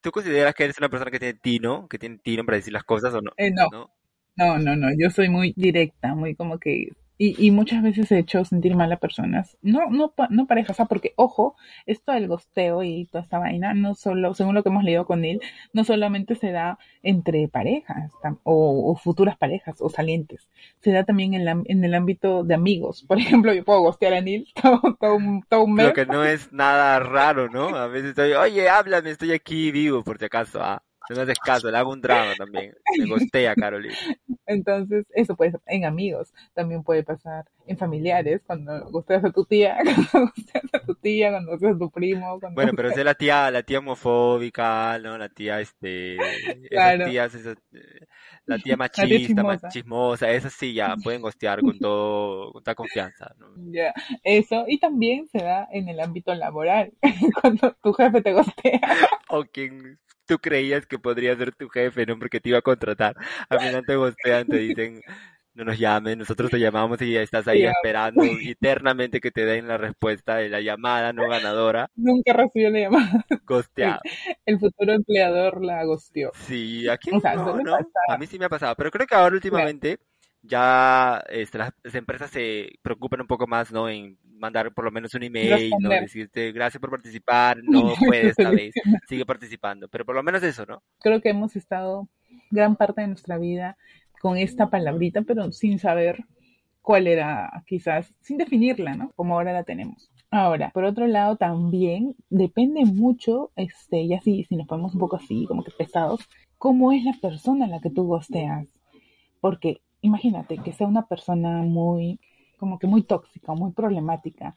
¿Tú 0.04 0.12
consideras 0.12 0.54
que 0.54 0.64
eres 0.64 0.76
una 0.76 0.90
persona 0.90 1.10
que 1.10 1.18
tiene 1.18 1.38
tino, 1.40 1.88
que 1.88 1.98
tiene 1.98 2.18
tino 2.18 2.44
para 2.44 2.58
decir 2.58 2.74
las 2.74 2.84
cosas 2.84 3.14
o 3.14 3.22
no? 3.22 3.32
Eh, 3.38 3.50
no, 3.50 3.68
¿No? 3.70 3.90
no, 4.36 4.58
no, 4.58 4.76
no, 4.76 4.88
yo 4.98 5.08
soy 5.08 5.30
muy 5.30 5.54
directa, 5.56 6.14
muy 6.14 6.34
como 6.34 6.58
que, 6.58 6.88
y, 7.18 7.46
y 7.46 7.50
muchas 7.50 7.82
veces 7.82 8.10
he 8.12 8.18
hecho 8.18 8.44
sentir 8.44 8.74
mal 8.76 8.92
a 8.92 8.96
personas, 8.98 9.56
no, 9.62 9.88
no, 9.90 10.12
no 10.30 10.46
parejas, 10.46 10.76
porque, 10.88 11.12
ojo, 11.16 11.56
esto 11.86 12.12
del 12.12 12.28
gosteo 12.28 12.82
y 12.82 13.06
toda 13.06 13.22
esta 13.22 13.38
vaina, 13.38 13.72
no 13.74 13.94
solo, 13.94 14.34
según 14.34 14.54
lo 14.54 14.62
que 14.62 14.68
hemos 14.70 14.84
leído 14.84 15.06
con 15.06 15.24
él, 15.24 15.40
no 15.72 15.84
solamente 15.84 16.34
se 16.34 16.50
da 16.50 16.78
entre 17.02 17.48
parejas 17.48 18.12
o, 18.42 18.90
o 18.90 18.96
futuras 18.96 19.36
parejas 19.36 19.76
o 19.80 19.88
salientes, 19.88 20.48
se 20.80 20.92
da 20.92 21.04
también 21.04 21.34
en, 21.34 21.44
la- 21.44 21.62
en 21.64 21.84
el 21.84 21.94
ámbito 21.94 22.44
de 22.44 22.54
amigos. 22.54 23.04
Por 23.06 23.18
ejemplo, 23.18 23.52
yo 23.54 23.64
puedo 23.64 23.80
gostear 23.80 24.14
a 24.14 24.20
Neil 24.20 24.46
todo, 24.62 24.80
todo 25.00 25.14
un, 25.16 25.42
todo 25.48 25.64
un 25.64 25.74
mes. 25.74 25.88
Lo 25.88 25.92
que 25.94 26.06
no 26.06 26.24
es 26.24 26.52
nada 26.52 26.98
raro, 27.00 27.48
¿no? 27.48 27.68
A 27.76 27.86
veces 27.86 28.10
estoy, 28.10 28.32
oye, 28.32 28.68
háblame, 28.68 29.10
estoy 29.10 29.32
aquí 29.32 29.70
vivo, 29.72 30.02
por 30.02 30.18
si 30.18 30.24
acaso. 30.24 30.60
Ah, 30.62 30.82
no 31.08 31.16
me 31.16 31.22
haces 31.22 31.40
caso, 31.40 31.70
le 31.70 31.76
hago 31.78 31.92
un 31.92 32.00
drama 32.00 32.36
también. 32.36 32.74
Me 32.96 33.06
gostea, 33.06 33.56
Carolina. 33.56 33.98
Entonces, 34.46 35.06
eso 35.14 35.36
puede 35.36 35.52
ser 35.52 35.60
en 35.66 35.84
amigos, 35.84 36.32
también 36.54 36.82
puede 36.82 37.02
pasar 37.02 37.46
en 37.66 37.78
familiares, 37.78 38.42
cuando 38.46 38.90
gosteas 38.90 39.24
a 39.24 39.30
tu 39.32 39.44
tía, 39.44 39.78
cuando 40.12 40.26
gosteas 40.34 40.64
a 40.74 40.78
tu 40.80 40.94
tía, 40.96 41.30
cuando 41.30 41.52
gosteas 41.52 41.76
a 41.76 41.78
tu 41.78 41.90
primo, 41.90 42.38
cuando 42.40 42.54
Bueno, 42.54 42.72
pero 42.74 42.88
es 42.90 42.96
la 43.04 43.14
tía, 43.14 43.50
la 43.50 43.62
tía 43.62 43.78
homofóbica, 43.78 44.98
¿no? 44.98 45.16
La 45.18 45.28
tía, 45.28 45.60
este, 45.60 46.68
Claro. 46.70 47.04
tías, 47.06 47.34
esas, 47.34 47.56
eh, 47.72 48.06
la 48.46 48.58
tía 48.58 48.76
La 48.96 49.08
tía 49.08 49.16
machista, 49.16 49.42
chismosa. 49.42 49.68
chismosa, 49.68 50.30
esas 50.30 50.52
sí 50.52 50.74
ya 50.74 50.96
pueden 50.96 51.22
gostear 51.22 51.62
con 51.62 51.78
todo, 51.78 52.52
con 52.52 52.62
toda 52.62 52.74
confianza, 52.74 53.34
¿no? 53.38 53.48
Ya, 53.72 53.94
eso, 54.24 54.64
y 54.68 54.78
también 54.78 55.26
se 55.28 55.38
da 55.38 55.68
en 55.72 55.88
el 55.88 56.00
ámbito 56.00 56.34
laboral, 56.34 56.92
cuando 57.40 57.72
tu 57.82 57.92
jefe 57.92 58.20
te 58.22 58.32
gostea. 58.32 58.80
O 59.28 59.44
quien 59.44 59.98
tú 60.26 60.38
creías 60.38 60.86
que 60.86 60.98
podría 60.98 61.36
ser 61.36 61.54
tu 61.54 61.68
jefe, 61.68 62.06
¿no? 62.06 62.18
Porque 62.18 62.40
te 62.40 62.48
iba 62.50 62.58
a 62.58 62.62
contratar. 62.62 63.16
Al 63.48 63.60
final 63.60 63.84
te 63.86 63.96
gostean, 63.96 64.48
te 64.48 64.56
dicen, 64.58 65.00
no 65.54 65.64
nos 65.64 65.78
llames, 65.78 66.16
nosotros 66.16 66.50
te 66.50 66.58
llamamos 66.58 67.00
y 67.02 67.16
estás 67.16 67.46
ahí 67.48 67.62
Ya. 67.62 67.70
esperando 67.70 68.24
eternamente 68.24 69.20
que 69.20 69.30
te 69.30 69.44
den 69.44 69.68
la 69.68 69.78
respuesta 69.78 70.36
de 70.36 70.48
la 70.48 70.60
llamada 70.60 71.12
no 71.12 71.28
ganadora, 71.28 71.90
Nunca 71.96 72.32
recibió 72.32 72.70
la 72.70 72.80
llamada. 72.80 73.24
gosteado. 73.46 74.00
El 74.46 74.58
futuro 74.58 74.92
empleador 74.92 75.62
la 75.64 75.84
gosteó. 75.84 76.32
Sí, 76.32 76.88
aquí 76.88 77.10
O 77.12 77.20
sea, 77.20 77.34
no, 77.36 77.60
¿no? 77.60 77.76
A 78.08 78.16
mí 78.18 78.26
sí 78.26 78.38
me 78.38 78.46
ha 78.46 78.48
pasado, 78.48 78.74
pero 78.76 78.90
creo 78.90 79.06
que 79.06 79.14
ahora 79.14 79.34
últimamente 79.36 79.98
ya 80.46 81.22
este, 81.28 81.58
las, 81.58 81.72
las 81.82 81.94
empresas 81.94 82.30
se 82.30 82.78
preocupan 82.82 83.22
un 83.22 83.26
poco 83.26 83.46
más, 83.46 83.72
¿no? 83.72 83.88
En 83.88 84.18
mandar 84.38 84.72
por 84.72 84.84
lo 84.84 84.90
menos 84.90 85.14
un 85.14 85.22
email, 85.22 85.72
¿no? 85.80 85.88
Decirte 85.88 86.52
gracias 86.52 86.80
por 86.80 86.90
participar, 86.90 87.58
no 87.62 87.94
puedes 88.06 88.36
esta 88.38 88.50
vez, 88.50 88.74
sigue 89.08 89.24
participando, 89.24 89.88
pero 89.88 90.04
por 90.04 90.14
lo 90.14 90.22
menos 90.22 90.42
eso, 90.42 90.66
¿no? 90.66 90.82
Creo 91.00 91.20
que 91.20 91.30
hemos 91.30 91.56
estado 91.56 92.08
gran 92.50 92.76
parte 92.76 93.00
de 93.00 93.08
nuestra 93.08 93.38
vida 93.38 93.76
con 94.20 94.36
esta 94.36 94.70
palabrita, 94.70 95.22
pero 95.22 95.50
sin 95.52 95.78
saber 95.78 96.24
cuál 96.82 97.06
era, 97.06 97.62
quizás, 97.66 98.14
sin 98.20 98.36
definirla, 98.36 98.94
¿no? 98.94 99.10
Como 99.16 99.34
ahora 99.34 99.52
la 99.52 99.64
tenemos. 99.64 100.10
Ahora, 100.30 100.70
por 100.70 100.84
otro 100.84 101.06
lado, 101.06 101.36
también 101.36 102.14
depende 102.28 102.84
mucho, 102.84 103.52
este, 103.56 104.02
y 104.02 104.14
así, 104.14 104.44
si 104.44 104.56
nos 104.56 104.66
ponemos 104.66 104.94
un 104.94 105.00
poco 105.00 105.16
así, 105.16 105.46
como 105.46 105.62
que 105.62 105.70
pesados, 105.70 106.28
cómo 106.58 106.92
es 106.92 107.04
la 107.04 107.14
persona 107.22 107.66
a 107.66 107.68
la 107.68 107.80
que 107.80 107.90
tú 107.90 108.04
gosteas. 108.04 108.66
Porque 109.40 109.80
imagínate 110.04 110.58
que 110.58 110.72
sea 110.72 110.86
una 110.86 111.06
persona 111.06 111.62
muy, 111.62 112.20
como 112.58 112.78
que 112.78 112.86
muy 112.86 113.02
tóxica, 113.02 113.54
muy 113.54 113.72
problemática. 113.72 114.56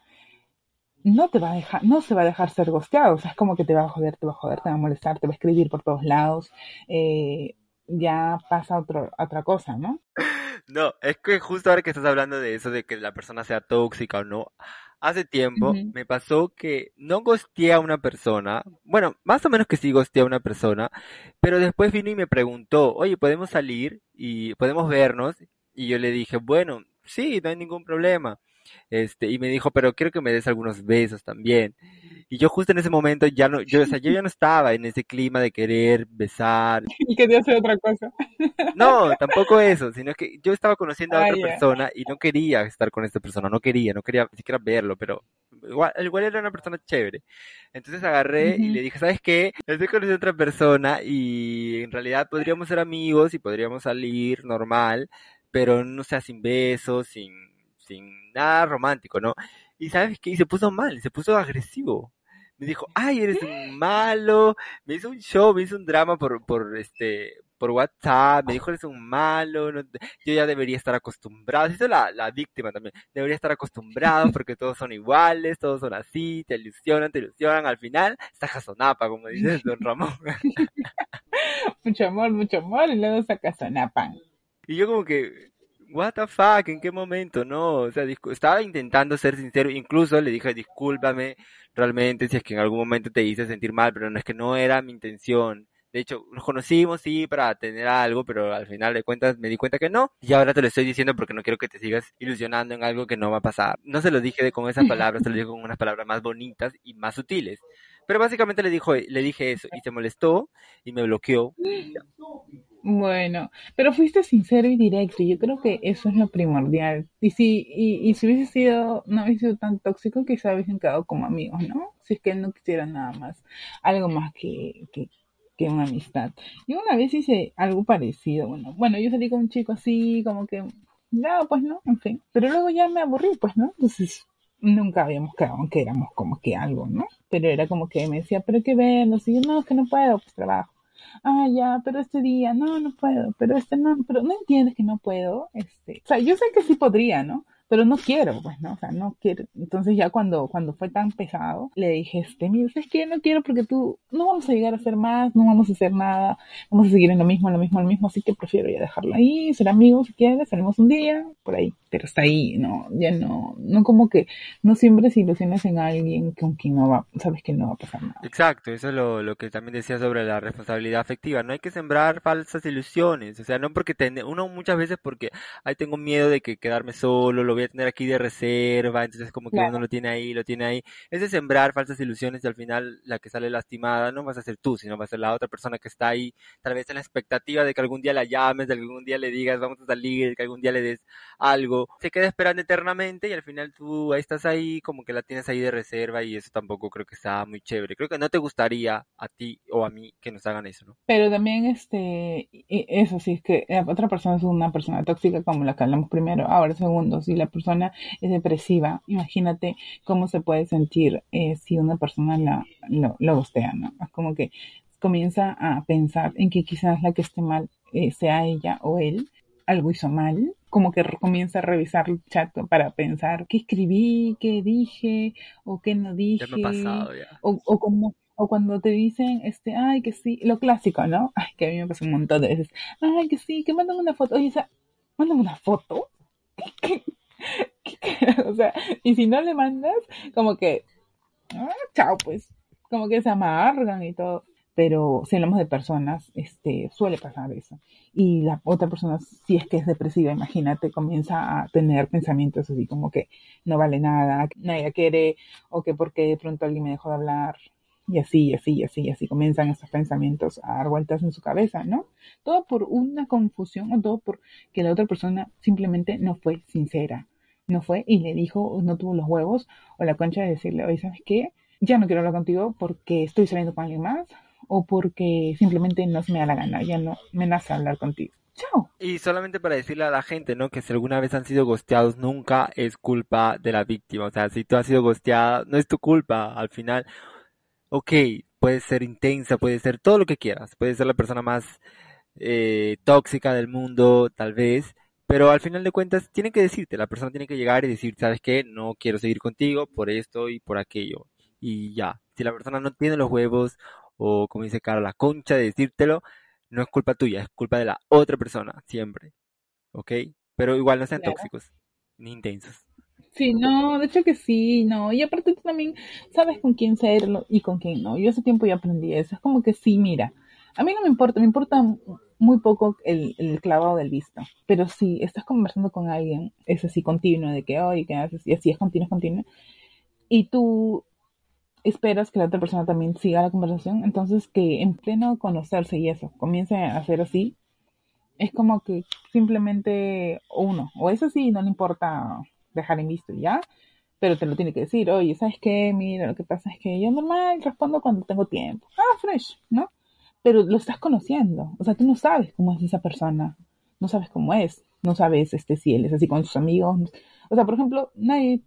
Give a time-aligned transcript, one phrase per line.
[1.03, 3.37] no te va a dejar, no se va a dejar ser gosteado, o sea, es
[3.37, 5.27] como que te va a joder, te va a joder, te va a molestar, te
[5.27, 6.51] va a escribir por todos lados,
[6.87, 7.55] eh,
[7.87, 10.01] ya pasa otro, otra cosa, ¿no?
[10.67, 13.61] No, es que justo ahora que estás hablando de eso, de que la persona sea
[13.61, 14.51] tóxica o no,
[14.99, 19.77] hace tiempo me pasó que no gosteé a una persona, bueno, más o menos que
[19.77, 20.89] sí gosteé a una persona,
[21.39, 25.35] pero después vino y me preguntó, oye, ¿podemos salir y podemos vernos?
[25.73, 28.39] Y yo le dije, bueno, sí, no hay ningún problema.
[28.89, 31.75] Este, y me dijo, pero quiero que me des algunos besos también.
[32.29, 34.73] Y yo justo en ese momento ya no, yo, o sea, yo ya no estaba
[34.73, 36.83] en ese clima de querer besar.
[36.99, 38.11] Y quería hacer otra cosa.
[38.73, 41.41] No, tampoco eso, sino que yo estaba conociendo a Ah, otra ya.
[41.47, 44.95] persona y no quería estar con esta persona, no quería, no quería ni siquiera verlo,
[44.95, 45.23] pero
[45.67, 47.23] igual, igual era una persona chévere.
[47.73, 48.73] Entonces agarré y Ujú.
[48.73, 49.53] le dije, ¿sabes qué?
[49.65, 55.09] Estoy conociendo a otra persona y en realidad podríamos ser amigos y podríamos salir normal,
[55.49, 57.31] pero no sea sin besos, sin,
[57.87, 59.33] sin nada romántico, ¿no?
[59.77, 60.31] Y ¿sabes qué?
[60.31, 62.13] Y se puso mal, se puso agresivo.
[62.57, 66.43] Me dijo, ay, eres un malo, me hizo un show, me hizo un drama por,
[66.43, 70.95] por este, por WhatsApp, me dijo eres un malo, no te- yo ya debería estar
[70.95, 75.93] acostumbrado, hizo la, la víctima también, debería estar acostumbrado porque todos son iguales, todos son
[75.93, 80.09] así, te ilusionan, te ilusionan, al final, está jasonapa, como dice Don Ramón.
[81.83, 84.15] Mucho amor, mucho amor, y luego saca Sonapan.
[84.67, 85.51] Y yo como que,
[85.91, 87.45] what the fuck, ¿en qué momento?
[87.45, 91.35] No, o sea, estaba intentando ser sincero, incluso le dije, discúlpame,
[91.73, 94.33] realmente, si es que en algún momento te hice sentir mal, pero no es que
[94.33, 95.67] no era mi intención.
[95.93, 99.57] De hecho, nos conocimos, sí, para tener algo, pero al final de cuentas me di
[99.57, 100.11] cuenta que no.
[100.19, 103.07] Y ahora te lo estoy diciendo porque no quiero que te sigas ilusionando en algo
[103.07, 103.79] que no va a pasar.
[103.83, 106.21] No se lo dije de- con esas palabras, se lo dije con unas palabras más
[106.21, 107.59] bonitas y más sutiles.
[108.05, 110.49] Pero básicamente le dijo, le dije eso y se molestó
[110.83, 111.55] y me bloqueó.
[112.89, 117.09] Bueno, pero fuiste sincero y directo, yo creo que eso es lo primordial.
[117.19, 121.03] Y si, y, y si hubiese sido, no hubiese sido tan tóxico, quizá hubiesen quedado
[121.03, 121.91] como amigos, ¿no?
[122.03, 123.43] Si es que él no quisiera nada más,
[123.83, 125.09] algo más que, que,
[125.57, 126.31] que una amistad.
[126.65, 130.47] Yo una vez hice algo parecido, bueno, bueno, yo salí con un chico así, como
[130.47, 130.63] que,
[131.11, 132.23] ya, pues no, en fin.
[132.31, 133.73] Pero luego ya me aburrí, pues, ¿no?
[133.77, 134.25] Entonces,
[134.61, 137.05] nunca habíamos quedado en que éramos como que algo, ¿no?
[137.29, 139.75] Pero era como que me decía, pero hay que vernos, y yo, no, es que
[139.75, 140.76] no puedo, pues trabajo
[141.23, 144.83] ah, ya, pero este día, no, no puedo, pero este no, pero no entiendes que
[144.83, 147.45] no puedo, este, o sea, yo sé que sí podría, ¿no?
[147.69, 148.73] Pero no quiero, pues, ¿no?
[148.73, 149.45] O sea, no quiero.
[149.55, 153.05] Entonces ya cuando, cuando fue tan pesado, le dije, este, mira, ¿sabes qué?
[153.05, 155.91] No quiero porque tú, no vamos a llegar a hacer más, no vamos a hacer
[155.91, 156.37] nada,
[156.69, 158.69] vamos a seguir en lo mismo, en lo mismo, en lo mismo, así que prefiero
[158.69, 161.73] ya dejarlo ahí, ser amigos si quieres, salimos un día, por ahí.
[161.89, 164.27] Pero está ahí, no, ya no, no como que,
[164.61, 167.77] no siempre se ilusiones en alguien con quien no va, sabes que no va a
[167.77, 168.19] pasar nada.
[168.23, 171.43] Exacto, eso es lo, lo que también decía sobre la responsabilidad afectiva.
[171.43, 175.29] No hay que sembrar falsas ilusiones, o sea, no porque ten- uno muchas veces porque,
[175.63, 179.31] ay, tengo miedo de que quedarme solo, lo voy a tener aquí de reserva, entonces
[179.31, 179.79] como que uno Claro.
[179.79, 180.83] lo tiene ahí, lo tiene ahí.
[181.11, 184.41] Es de sembrar falsas ilusiones y al final la que sale lastimada no vas a
[184.41, 186.95] ser tú, sino va a ser la otra persona que está ahí, tal vez en
[186.95, 189.79] la expectativa de que algún día la llames, de que algún día le digas vamos
[189.81, 191.01] a salir, de que algún día le des
[191.39, 191.87] algo.
[191.99, 195.49] Se queda esperando eternamente y al final tú ahí estás ahí, como que la tienes
[195.49, 197.95] ahí de reserva y eso tampoco creo que está muy chévere.
[197.95, 200.97] Creo que no te gustaría a ti o a mí que nos hagan eso, ¿no?
[201.05, 205.43] Pero también, este, y eso sí, es que la otra persona es una persona tóxica
[205.43, 206.45] como la que hablamos primero.
[206.47, 211.97] Ahora, segundo, si la persona es depresiva, imagínate cómo se puede sentir eh, si una
[211.97, 213.93] persona la, lo, lo gustea, ¿no?
[214.01, 214.51] Es como que
[214.99, 219.29] comienza a pensar en que quizás la que esté mal eh, sea ella o él,
[219.65, 224.61] algo hizo mal, como que comienza a revisar el chat para pensar qué escribí, qué
[224.63, 225.33] dije
[225.63, 227.27] o qué no Ya dije me ha pasado ya.
[227.41, 231.47] o, o como o cuando te dicen este ay que sí lo clásico no ay
[231.57, 232.69] que a mí me pasa un montón de veces.
[233.01, 234.69] Ay que sí que mandan una foto oye o sea
[235.17, 236.09] mandan una foto.
[236.57, 237.16] ¿Qué, qué- qué-
[238.45, 239.95] o sea y si no le mandas
[240.33, 240.85] como que
[241.55, 242.49] ah, chao pues.
[242.89, 244.45] Como que se amargan y todo.
[244.73, 247.79] Pero si hablamos de personas este suele pasar eso.
[248.13, 252.87] Y la otra persona si es que es depresiva imagínate comienza a tener pensamientos así
[252.87, 253.29] como que
[253.65, 255.37] no vale nada nadie la quiere
[255.69, 257.57] o que porque de pronto alguien me dejó de hablar
[258.09, 261.33] y así, y así, y así, y así comienzan estos pensamientos a dar vueltas en
[261.33, 262.07] su cabeza, ¿no?
[262.43, 264.39] Todo por una confusión o todo por
[264.71, 267.27] que la otra persona simplemente no fue sincera,
[267.67, 270.97] no fue y le dijo, no tuvo los huevos o la concha de decirle, oye,
[270.97, 271.53] ¿sabes qué?
[271.79, 274.27] Ya no quiero hablar contigo porque estoy saliendo con alguien más
[274.67, 278.33] o porque simplemente no se me da la gana, ya no me nace hablar contigo.
[278.55, 278.89] Chao.
[278.97, 280.69] Y solamente para decirle a la gente, ¿no?
[280.69, 284.25] Que si alguna vez han sido gosteados, nunca es culpa de la víctima.
[284.25, 286.53] O sea, si tú has sido gosteada, no es tu culpa.
[286.53, 287.05] Al final,
[287.89, 288.11] ok,
[288.59, 290.75] puedes ser intensa, puedes ser todo lo que quieras.
[290.75, 291.79] Puedes ser la persona más
[292.39, 294.95] eh, tóxica del mundo, tal vez.
[295.27, 298.15] Pero al final de cuentas, tiene que decirte, la persona tiene que llegar y decir,
[298.17, 298.63] ¿sabes qué?
[298.63, 301.27] No quiero seguir contigo por esto y por aquello.
[301.59, 303.77] Y ya, si la persona no tiene los huevos
[304.15, 306.23] o como dice Cara, la concha de decírtelo,
[306.69, 309.33] no es culpa tuya, es culpa de la otra persona, siempre.
[309.91, 310.11] ¿Ok?
[310.55, 311.71] Pero igual no sean tóxicos
[312.17, 312.85] ni intensos.
[313.31, 315.13] Sí, no, de hecho que sí, no.
[315.13, 315.93] Y aparte tú también
[316.33, 318.17] sabes con quién serlo y con quién no.
[318.17, 319.35] Yo hace tiempo ya aprendí eso.
[319.35, 320.33] Es como que sí, mira,
[320.75, 321.83] a mí no me importa, me importa
[322.39, 324.41] muy poco el, el clavado del visto.
[324.65, 328.45] Pero si estás conversando con alguien, es así continuo, de que, hoy, ¿qué haces?
[328.45, 329.45] Y así es continuo, es continuo.
[330.29, 331.03] Y tú
[331.83, 336.09] esperas que la otra persona también siga la conversación, entonces que en pleno conocerse y
[336.09, 337.55] eso, comience a hacer así,
[338.37, 342.41] es como que simplemente uno, o es así, no le importa
[342.73, 343.61] dejar en visto ya,
[344.19, 345.93] pero te lo tiene que decir, oye, ¿sabes qué?
[345.93, 348.87] Mira, lo que pasa es que yo normal respondo cuando tengo tiempo.
[348.97, 349.89] Ah, fresh, ¿no?
[350.47, 353.57] Pero lo estás conociendo, o sea, tú no sabes cómo es esa persona,
[353.99, 357.11] no sabes cómo es, no sabes este si él es así con sus amigos.
[357.49, 358.61] O sea, por ejemplo, nadie,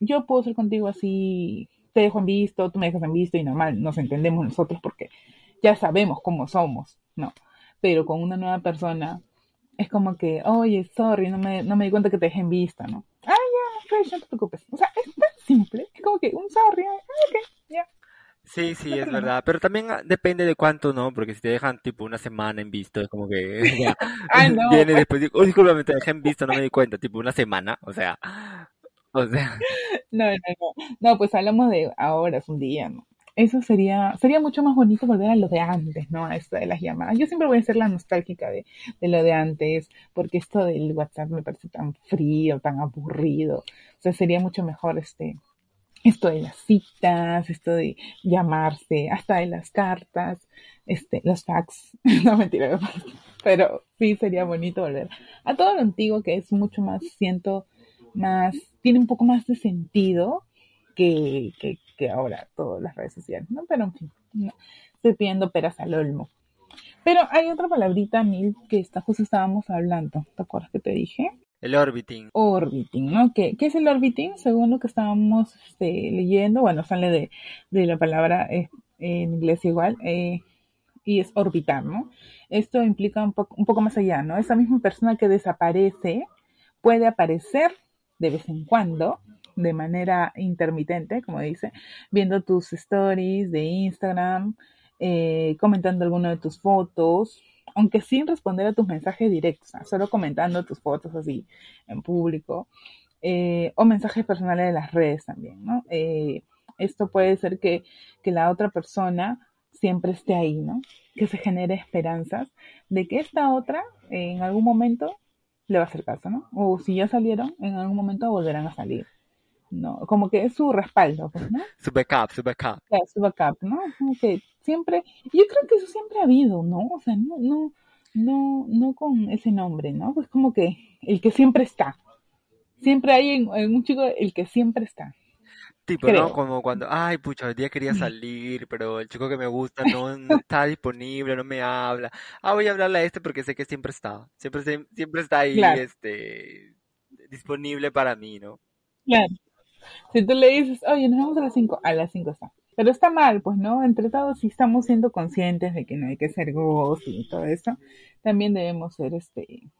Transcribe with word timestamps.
yo 0.00 0.24
puedo 0.24 0.42
ser 0.42 0.54
contigo 0.54 0.88
así 0.88 1.68
te 1.92 2.00
dejo 2.00 2.20
en 2.20 2.24
visto, 2.24 2.70
tú 2.70 2.78
me 2.78 2.86
dejas 2.86 3.02
en 3.02 3.12
visto 3.12 3.36
y 3.36 3.44
normal, 3.44 3.82
nos 3.82 3.98
entendemos 3.98 4.46
nosotros 4.46 4.80
porque 4.82 5.10
ya 5.62 5.76
sabemos 5.76 6.20
cómo 6.22 6.48
somos, 6.48 6.98
¿no? 7.16 7.34
Pero 7.82 8.06
con 8.06 8.22
una 8.22 8.38
nueva 8.38 8.60
persona 8.60 9.20
es 9.76 9.90
como 9.90 10.16
que, 10.16 10.40
oye, 10.46 10.84
sorry, 10.96 11.28
no 11.28 11.36
me, 11.36 11.62
no 11.62 11.76
me 11.76 11.84
di 11.84 11.90
cuenta 11.90 12.08
que 12.08 12.16
te 12.16 12.28
dejé 12.28 12.40
en 12.40 12.48
vista, 12.48 12.86
¿no? 12.86 13.04
Ah, 13.26 13.34
ya, 13.90 13.98
no 14.10 14.20
te 14.20 14.26
preocupes. 14.26 14.64
O 14.70 14.78
sea, 14.78 14.88
es 14.96 15.14
tan 15.14 15.46
simple, 15.46 15.86
es 15.92 16.00
como 16.00 16.18
que 16.18 16.30
un 16.32 16.48
sorry, 16.48 16.84
ah, 16.86 16.94
ok, 16.94 17.36
ya. 17.68 17.86
Sí, 18.52 18.74
sí, 18.74 18.98
es 18.98 19.06
verdad, 19.12 19.42
pero 19.46 19.60
también 19.60 19.86
depende 20.04 20.44
de 20.44 20.56
cuánto, 20.56 20.92
¿no? 20.92 21.12
Porque 21.12 21.34
si 21.34 21.40
te 21.40 21.48
dejan 21.50 21.80
tipo 21.82 22.04
una 22.04 22.18
semana 22.18 22.60
en 22.60 22.70
visto, 22.70 23.00
es 23.00 23.08
como 23.08 23.28
que 23.28 23.62
ya, 23.80 23.96
ah, 24.32 24.48
no, 24.48 24.70
viene 24.70 24.94
después, 24.94 25.30
oh, 25.32 25.44
discúlpame, 25.44 25.84
te 25.84 25.94
dejé 25.94 26.10
en 26.10 26.22
visto, 26.22 26.46
no 26.46 26.54
me 26.54 26.62
di 26.62 26.70
cuenta, 26.70 26.98
tipo 26.98 27.18
una 27.18 27.32
semana, 27.32 27.78
o 27.82 27.92
sea, 27.92 28.18
o 29.12 29.26
sea. 29.26 29.58
No, 30.10 30.26
no, 30.26 30.32
no. 30.60 30.86
No, 31.00 31.18
pues 31.18 31.34
hablamos 31.34 31.70
de 31.70 31.92
ahora, 31.96 32.38
es 32.38 32.48
un 32.48 32.58
día, 32.58 32.88
¿no? 32.88 33.06
Eso 33.36 33.62
sería, 33.62 34.16
sería 34.20 34.40
mucho 34.40 34.62
más 34.62 34.74
bonito 34.74 35.06
volver 35.06 35.30
a 35.30 35.36
lo 35.36 35.48
de 35.48 35.60
antes, 35.60 36.10
¿no? 36.10 36.26
A 36.26 36.36
esto 36.36 36.56
de 36.56 36.66
las 36.66 36.80
llamadas. 36.80 37.18
Yo 37.18 37.26
siempre 37.26 37.48
voy 37.48 37.58
a 37.58 37.62
ser 37.62 37.76
la 37.76 37.88
nostálgica 37.88 38.50
de, 38.50 38.66
de 39.00 39.08
lo 39.08 39.22
de 39.22 39.32
antes, 39.32 39.88
porque 40.12 40.38
esto 40.38 40.64
del 40.64 40.92
WhatsApp 40.92 41.30
me 41.30 41.42
parece 41.42 41.68
tan 41.68 41.94
frío, 41.94 42.60
tan 42.60 42.80
aburrido. 42.80 43.58
O 43.58 44.02
sea, 44.02 44.12
sería 44.12 44.40
mucho 44.40 44.64
mejor 44.64 44.98
este, 44.98 45.36
esto 46.04 46.28
de 46.28 46.42
las 46.42 46.56
citas, 46.56 47.50
esto 47.50 47.72
de 47.72 47.96
llamarse, 48.22 49.10
hasta 49.10 49.36
de 49.36 49.46
las 49.46 49.70
cartas, 49.70 50.46
este, 50.86 51.20
los 51.24 51.44
fax, 51.44 51.96
no 52.24 52.36
mentira, 52.36 52.78
pero 53.44 53.84
sí 53.98 54.16
sería 54.16 54.44
bonito 54.44 54.82
volver 54.82 55.08
a 55.44 55.54
todo 55.54 55.74
lo 55.74 55.80
antiguo 55.80 56.22
que 56.22 56.36
es 56.36 56.52
mucho 56.52 56.82
más, 56.82 57.02
siento, 57.18 57.66
más, 58.14 58.56
tiene 58.80 58.98
un 58.98 59.06
poco 59.06 59.24
más 59.24 59.46
de 59.46 59.56
sentido 59.56 60.44
que, 60.96 61.52
que, 61.96 62.10
ahora 62.10 62.48
todas 62.56 62.82
las 62.82 62.94
redes 62.94 63.12
sociales, 63.12 63.50
¿no? 63.50 63.64
Pero 63.68 63.84
en 63.84 63.92
fin, 63.92 64.10
estoy 64.94 65.14
pidiendo 65.14 65.50
peras 65.50 65.78
al 65.80 65.92
olmo. 65.92 66.30
Pero 67.04 67.20
hay 67.30 67.48
otra 67.48 67.68
palabrita, 67.68 68.22
Mil, 68.24 68.56
que 68.68 68.78
está, 68.78 69.00
justo 69.00 69.22
estábamos 69.22 69.68
hablando. 69.68 70.24
¿Te 70.34 70.42
acuerdas 70.42 70.70
que 70.70 70.80
te 70.80 70.90
dije? 70.90 71.30
El 71.60 71.74
orbiting. 71.74 72.30
Orbiting, 72.32 73.12
¿no? 73.12 73.32
¿Qué, 73.34 73.56
es 73.58 73.74
el 73.74 73.88
orbiting? 73.88 74.38
Según 74.38 74.70
lo 74.70 74.78
que 74.78 74.86
estábamos 74.86 75.54
este, 75.66 75.86
leyendo, 75.86 76.62
bueno, 76.62 76.84
sale 76.84 77.30
de, 77.70 77.86
la 77.86 77.98
palabra 77.98 78.46
eh, 78.50 78.70
en 78.98 79.34
inglés 79.34 79.64
igual, 79.64 79.96
eh, 80.02 80.40
y 81.04 81.20
es 81.20 81.30
orbitar, 81.34 81.84
¿no? 81.84 82.10
Esto 82.48 82.82
implica 82.82 83.22
un, 83.22 83.34
un 83.56 83.66
poco 83.66 83.80
más 83.80 83.96
allá, 83.98 84.22
¿no? 84.22 84.38
Esa 84.38 84.56
misma 84.56 84.78
persona 84.80 85.16
que 85.16 85.28
desaparece 85.28 86.26
puede 86.80 87.06
aparecer 87.06 87.72
de 88.18 88.30
vez 88.30 88.48
en 88.48 88.64
cuando, 88.64 89.20
de 89.56 89.72
manera 89.72 90.32
intermitente, 90.36 91.22
como 91.22 91.40
dice, 91.40 91.72
viendo 92.10 92.42
tus 92.42 92.72
stories 92.72 93.50
de 93.50 93.64
Instagram, 93.64 94.54
eh, 94.98 95.56
comentando 95.58 96.04
alguna 96.04 96.30
de 96.30 96.36
tus 96.36 96.60
fotos, 96.60 97.42
aunque 97.74 98.00
sin 98.00 98.26
responder 98.26 98.66
a 98.66 98.72
tus 98.72 98.86
mensajes 98.86 99.30
directos, 99.30 99.72
solo 99.88 100.08
comentando 100.08 100.64
tus 100.64 100.80
fotos 100.80 101.14
así 101.14 101.46
en 101.86 102.02
público, 102.02 102.68
eh, 103.22 103.72
o 103.76 103.84
mensajes 103.84 104.24
personales 104.24 104.66
de 104.66 104.72
las 104.72 104.92
redes 104.92 105.24
también, 105.24 105.64
¿no? 105.64 105.84
Eh, 105.90 106.42
esto 106.78 107.08
puede 107.10 107.36
ser 107.36 107.58
que, 107.58 107.84
que 108.22 108.32
la 108.32 108.50
otra 108.50 108.70
persona 108.70 109.46
siempre 109.72 110.12
esté 110.12 110.34
ahí, 110.34 110.58
¿no? 110.58 110.80
Que 111.14 111.26
se 111.26 111.38
genere 111.38 111.74
esperanzas 111.74 112.48
de 112.88 113.06
que 113.08 113.20
esta 113.20 113.52
otra 113.52 113.82
en 114.10 114.42
algún 114.42 114.64
momento 114.64 115.16
le 115.68 115.78
va 115.78 115.84
a 115.84 115.88
hacer 115.88 116.04
caso, 116.04 116.30
¿no? 116.30 116.48
O 116.54 116.78
si 116.78 116.96
ya 116.96 117.08
salieron, 117.08 117.54
en 117.60 117.74
algún 117.74 117.96
momento 117.96 118.30
volverán 118.30 118.66
a 118.66 118.74
salir. 118.74 119.06
No, 119.70 120.00
como 120.06 120.28
que 120.28 120.44
es 120.44 120.54
su 120.54 120.72
respaldo, 120.72 121.30
pues, 121.30 121.50
¿no? 121.50 121.60
Su 121.78 121.92
backup, 121.92 122.32
su 122.32 122.42
backup. 122.42 122.80
su 123.06 123.20
backup, 123.20 123.62
¿no? 123.62 123.80
Como 123.98 124.14
que 124.20 124.42
siempre, 124.62 125.04
yo 125.32 125.44
creo 125.48 125.68
que 125.68 125.76
eso 125.76 125.86
siempre 125.86 126.18
ha 126.18 126.24
habido, 126.24 126.62
¿no? 126.62 126.88
O 126.88 127.00
sea, 127.00 127.14
no, 127.16 127.36
no, 127.38 127.72
no, 128.14 128.66
no 128.68 128.94
con 128.94 129.30
ese 129.30 129.52
nombre, 129.52 129.92
¿no? 129.92 130.12
Pues 130.12 130.28
como 130.28 130.52
que 130.52 130.98
el 131.02 131.20
que 131.20 131.30
siempre 131.30 131.62
está. 131.64 131.96
Siempre 132.82 133.12
hay 133.12 133.30
en 133.30 133.74
un 133.74 133.84
chico 133.84 134.02
el 134.02 134.32
que 134.32 134.46
siempre 134.46 134.84
está. 134.84 135.14
Tipo, 135.84 136.08
¿no? 136.12 136.32
Como 136.32 136.62
cuando, 136.62 136.86
ay, 136.88 137.18
pucha, 137.18 137.48
el 137.48 137.54
día 137.54 137.68
quería 137.68 137.94
salir, 137.94 138.68
pero 138.68 139.00
el 139.00 139.08
chico 139.08 139.28
que 139.28 139.36
me 139.36 139.46
gusta 139.46 139.82
no, 139.84 140.14
está 140.36 140.64
disponible, 140.66 141.34
no 141.34 141.42
me 141.42 141.62
habla. 141.62 142.10
Ah, 142.42 142.54
voy 142.54 142.68
a 142.68 142.72
hablarle 142.72 143.00
a 143.00 143.02
este 143.02 143.20
porque 143.20 143.42
sé 143.42 143.54
que 143.54 143.64
siempre 143.64 143.90
está. 143.90 144.28
Siempre, 144.36 144.62
siempre 144.94 145.20
está 145.20 145.40
ahí, 145.40 145.60
este, 145.60 146.74
disponible 147.28 147.90
para 147.90 148.14
mí, 148.14 148.38
¿no? 148.38 148.60
Claro. 149.04 149.34
Si 150.12 150.24
tú 150.24 150.34
le 150.34 150.48
dices, 150.48 150.80
oye, 150.86 151.08
nos 151.08 151.18
vamos 151.18 151.38
a 151.38 151.42
las 151.42 151.54
5, 151.54 151.80
a 151.82 151.92
las 151.92 152.12
5 152.12 152.30
está. 152.30 152.52
Pero 152.76 152.90
está 152.90 153.10
mal, 153.10 153.42
pues, 153.42 153.58
¿no? 153.58 153.84
Entre 153.84 154.10
todos, 154.10 154.40
si 154.40 154.46
estamos 154.46 154.86
siendo 154.86 155.12
conscientes 155.12 155.74
de 155.74 155.84
que 155.84 155.96
no 155.96 156.08
hay 156.08 156.16
que 156.16 156.28
ser 156.28 156.52
ghost 156.52 157.02
y 157.06 157.28
todo 157.28 157.44
eso, 157.44 157.76
también 158.22 158.54
debemos 158.54 158.94
ser, 158.94 159.14
este, 159.14 159.70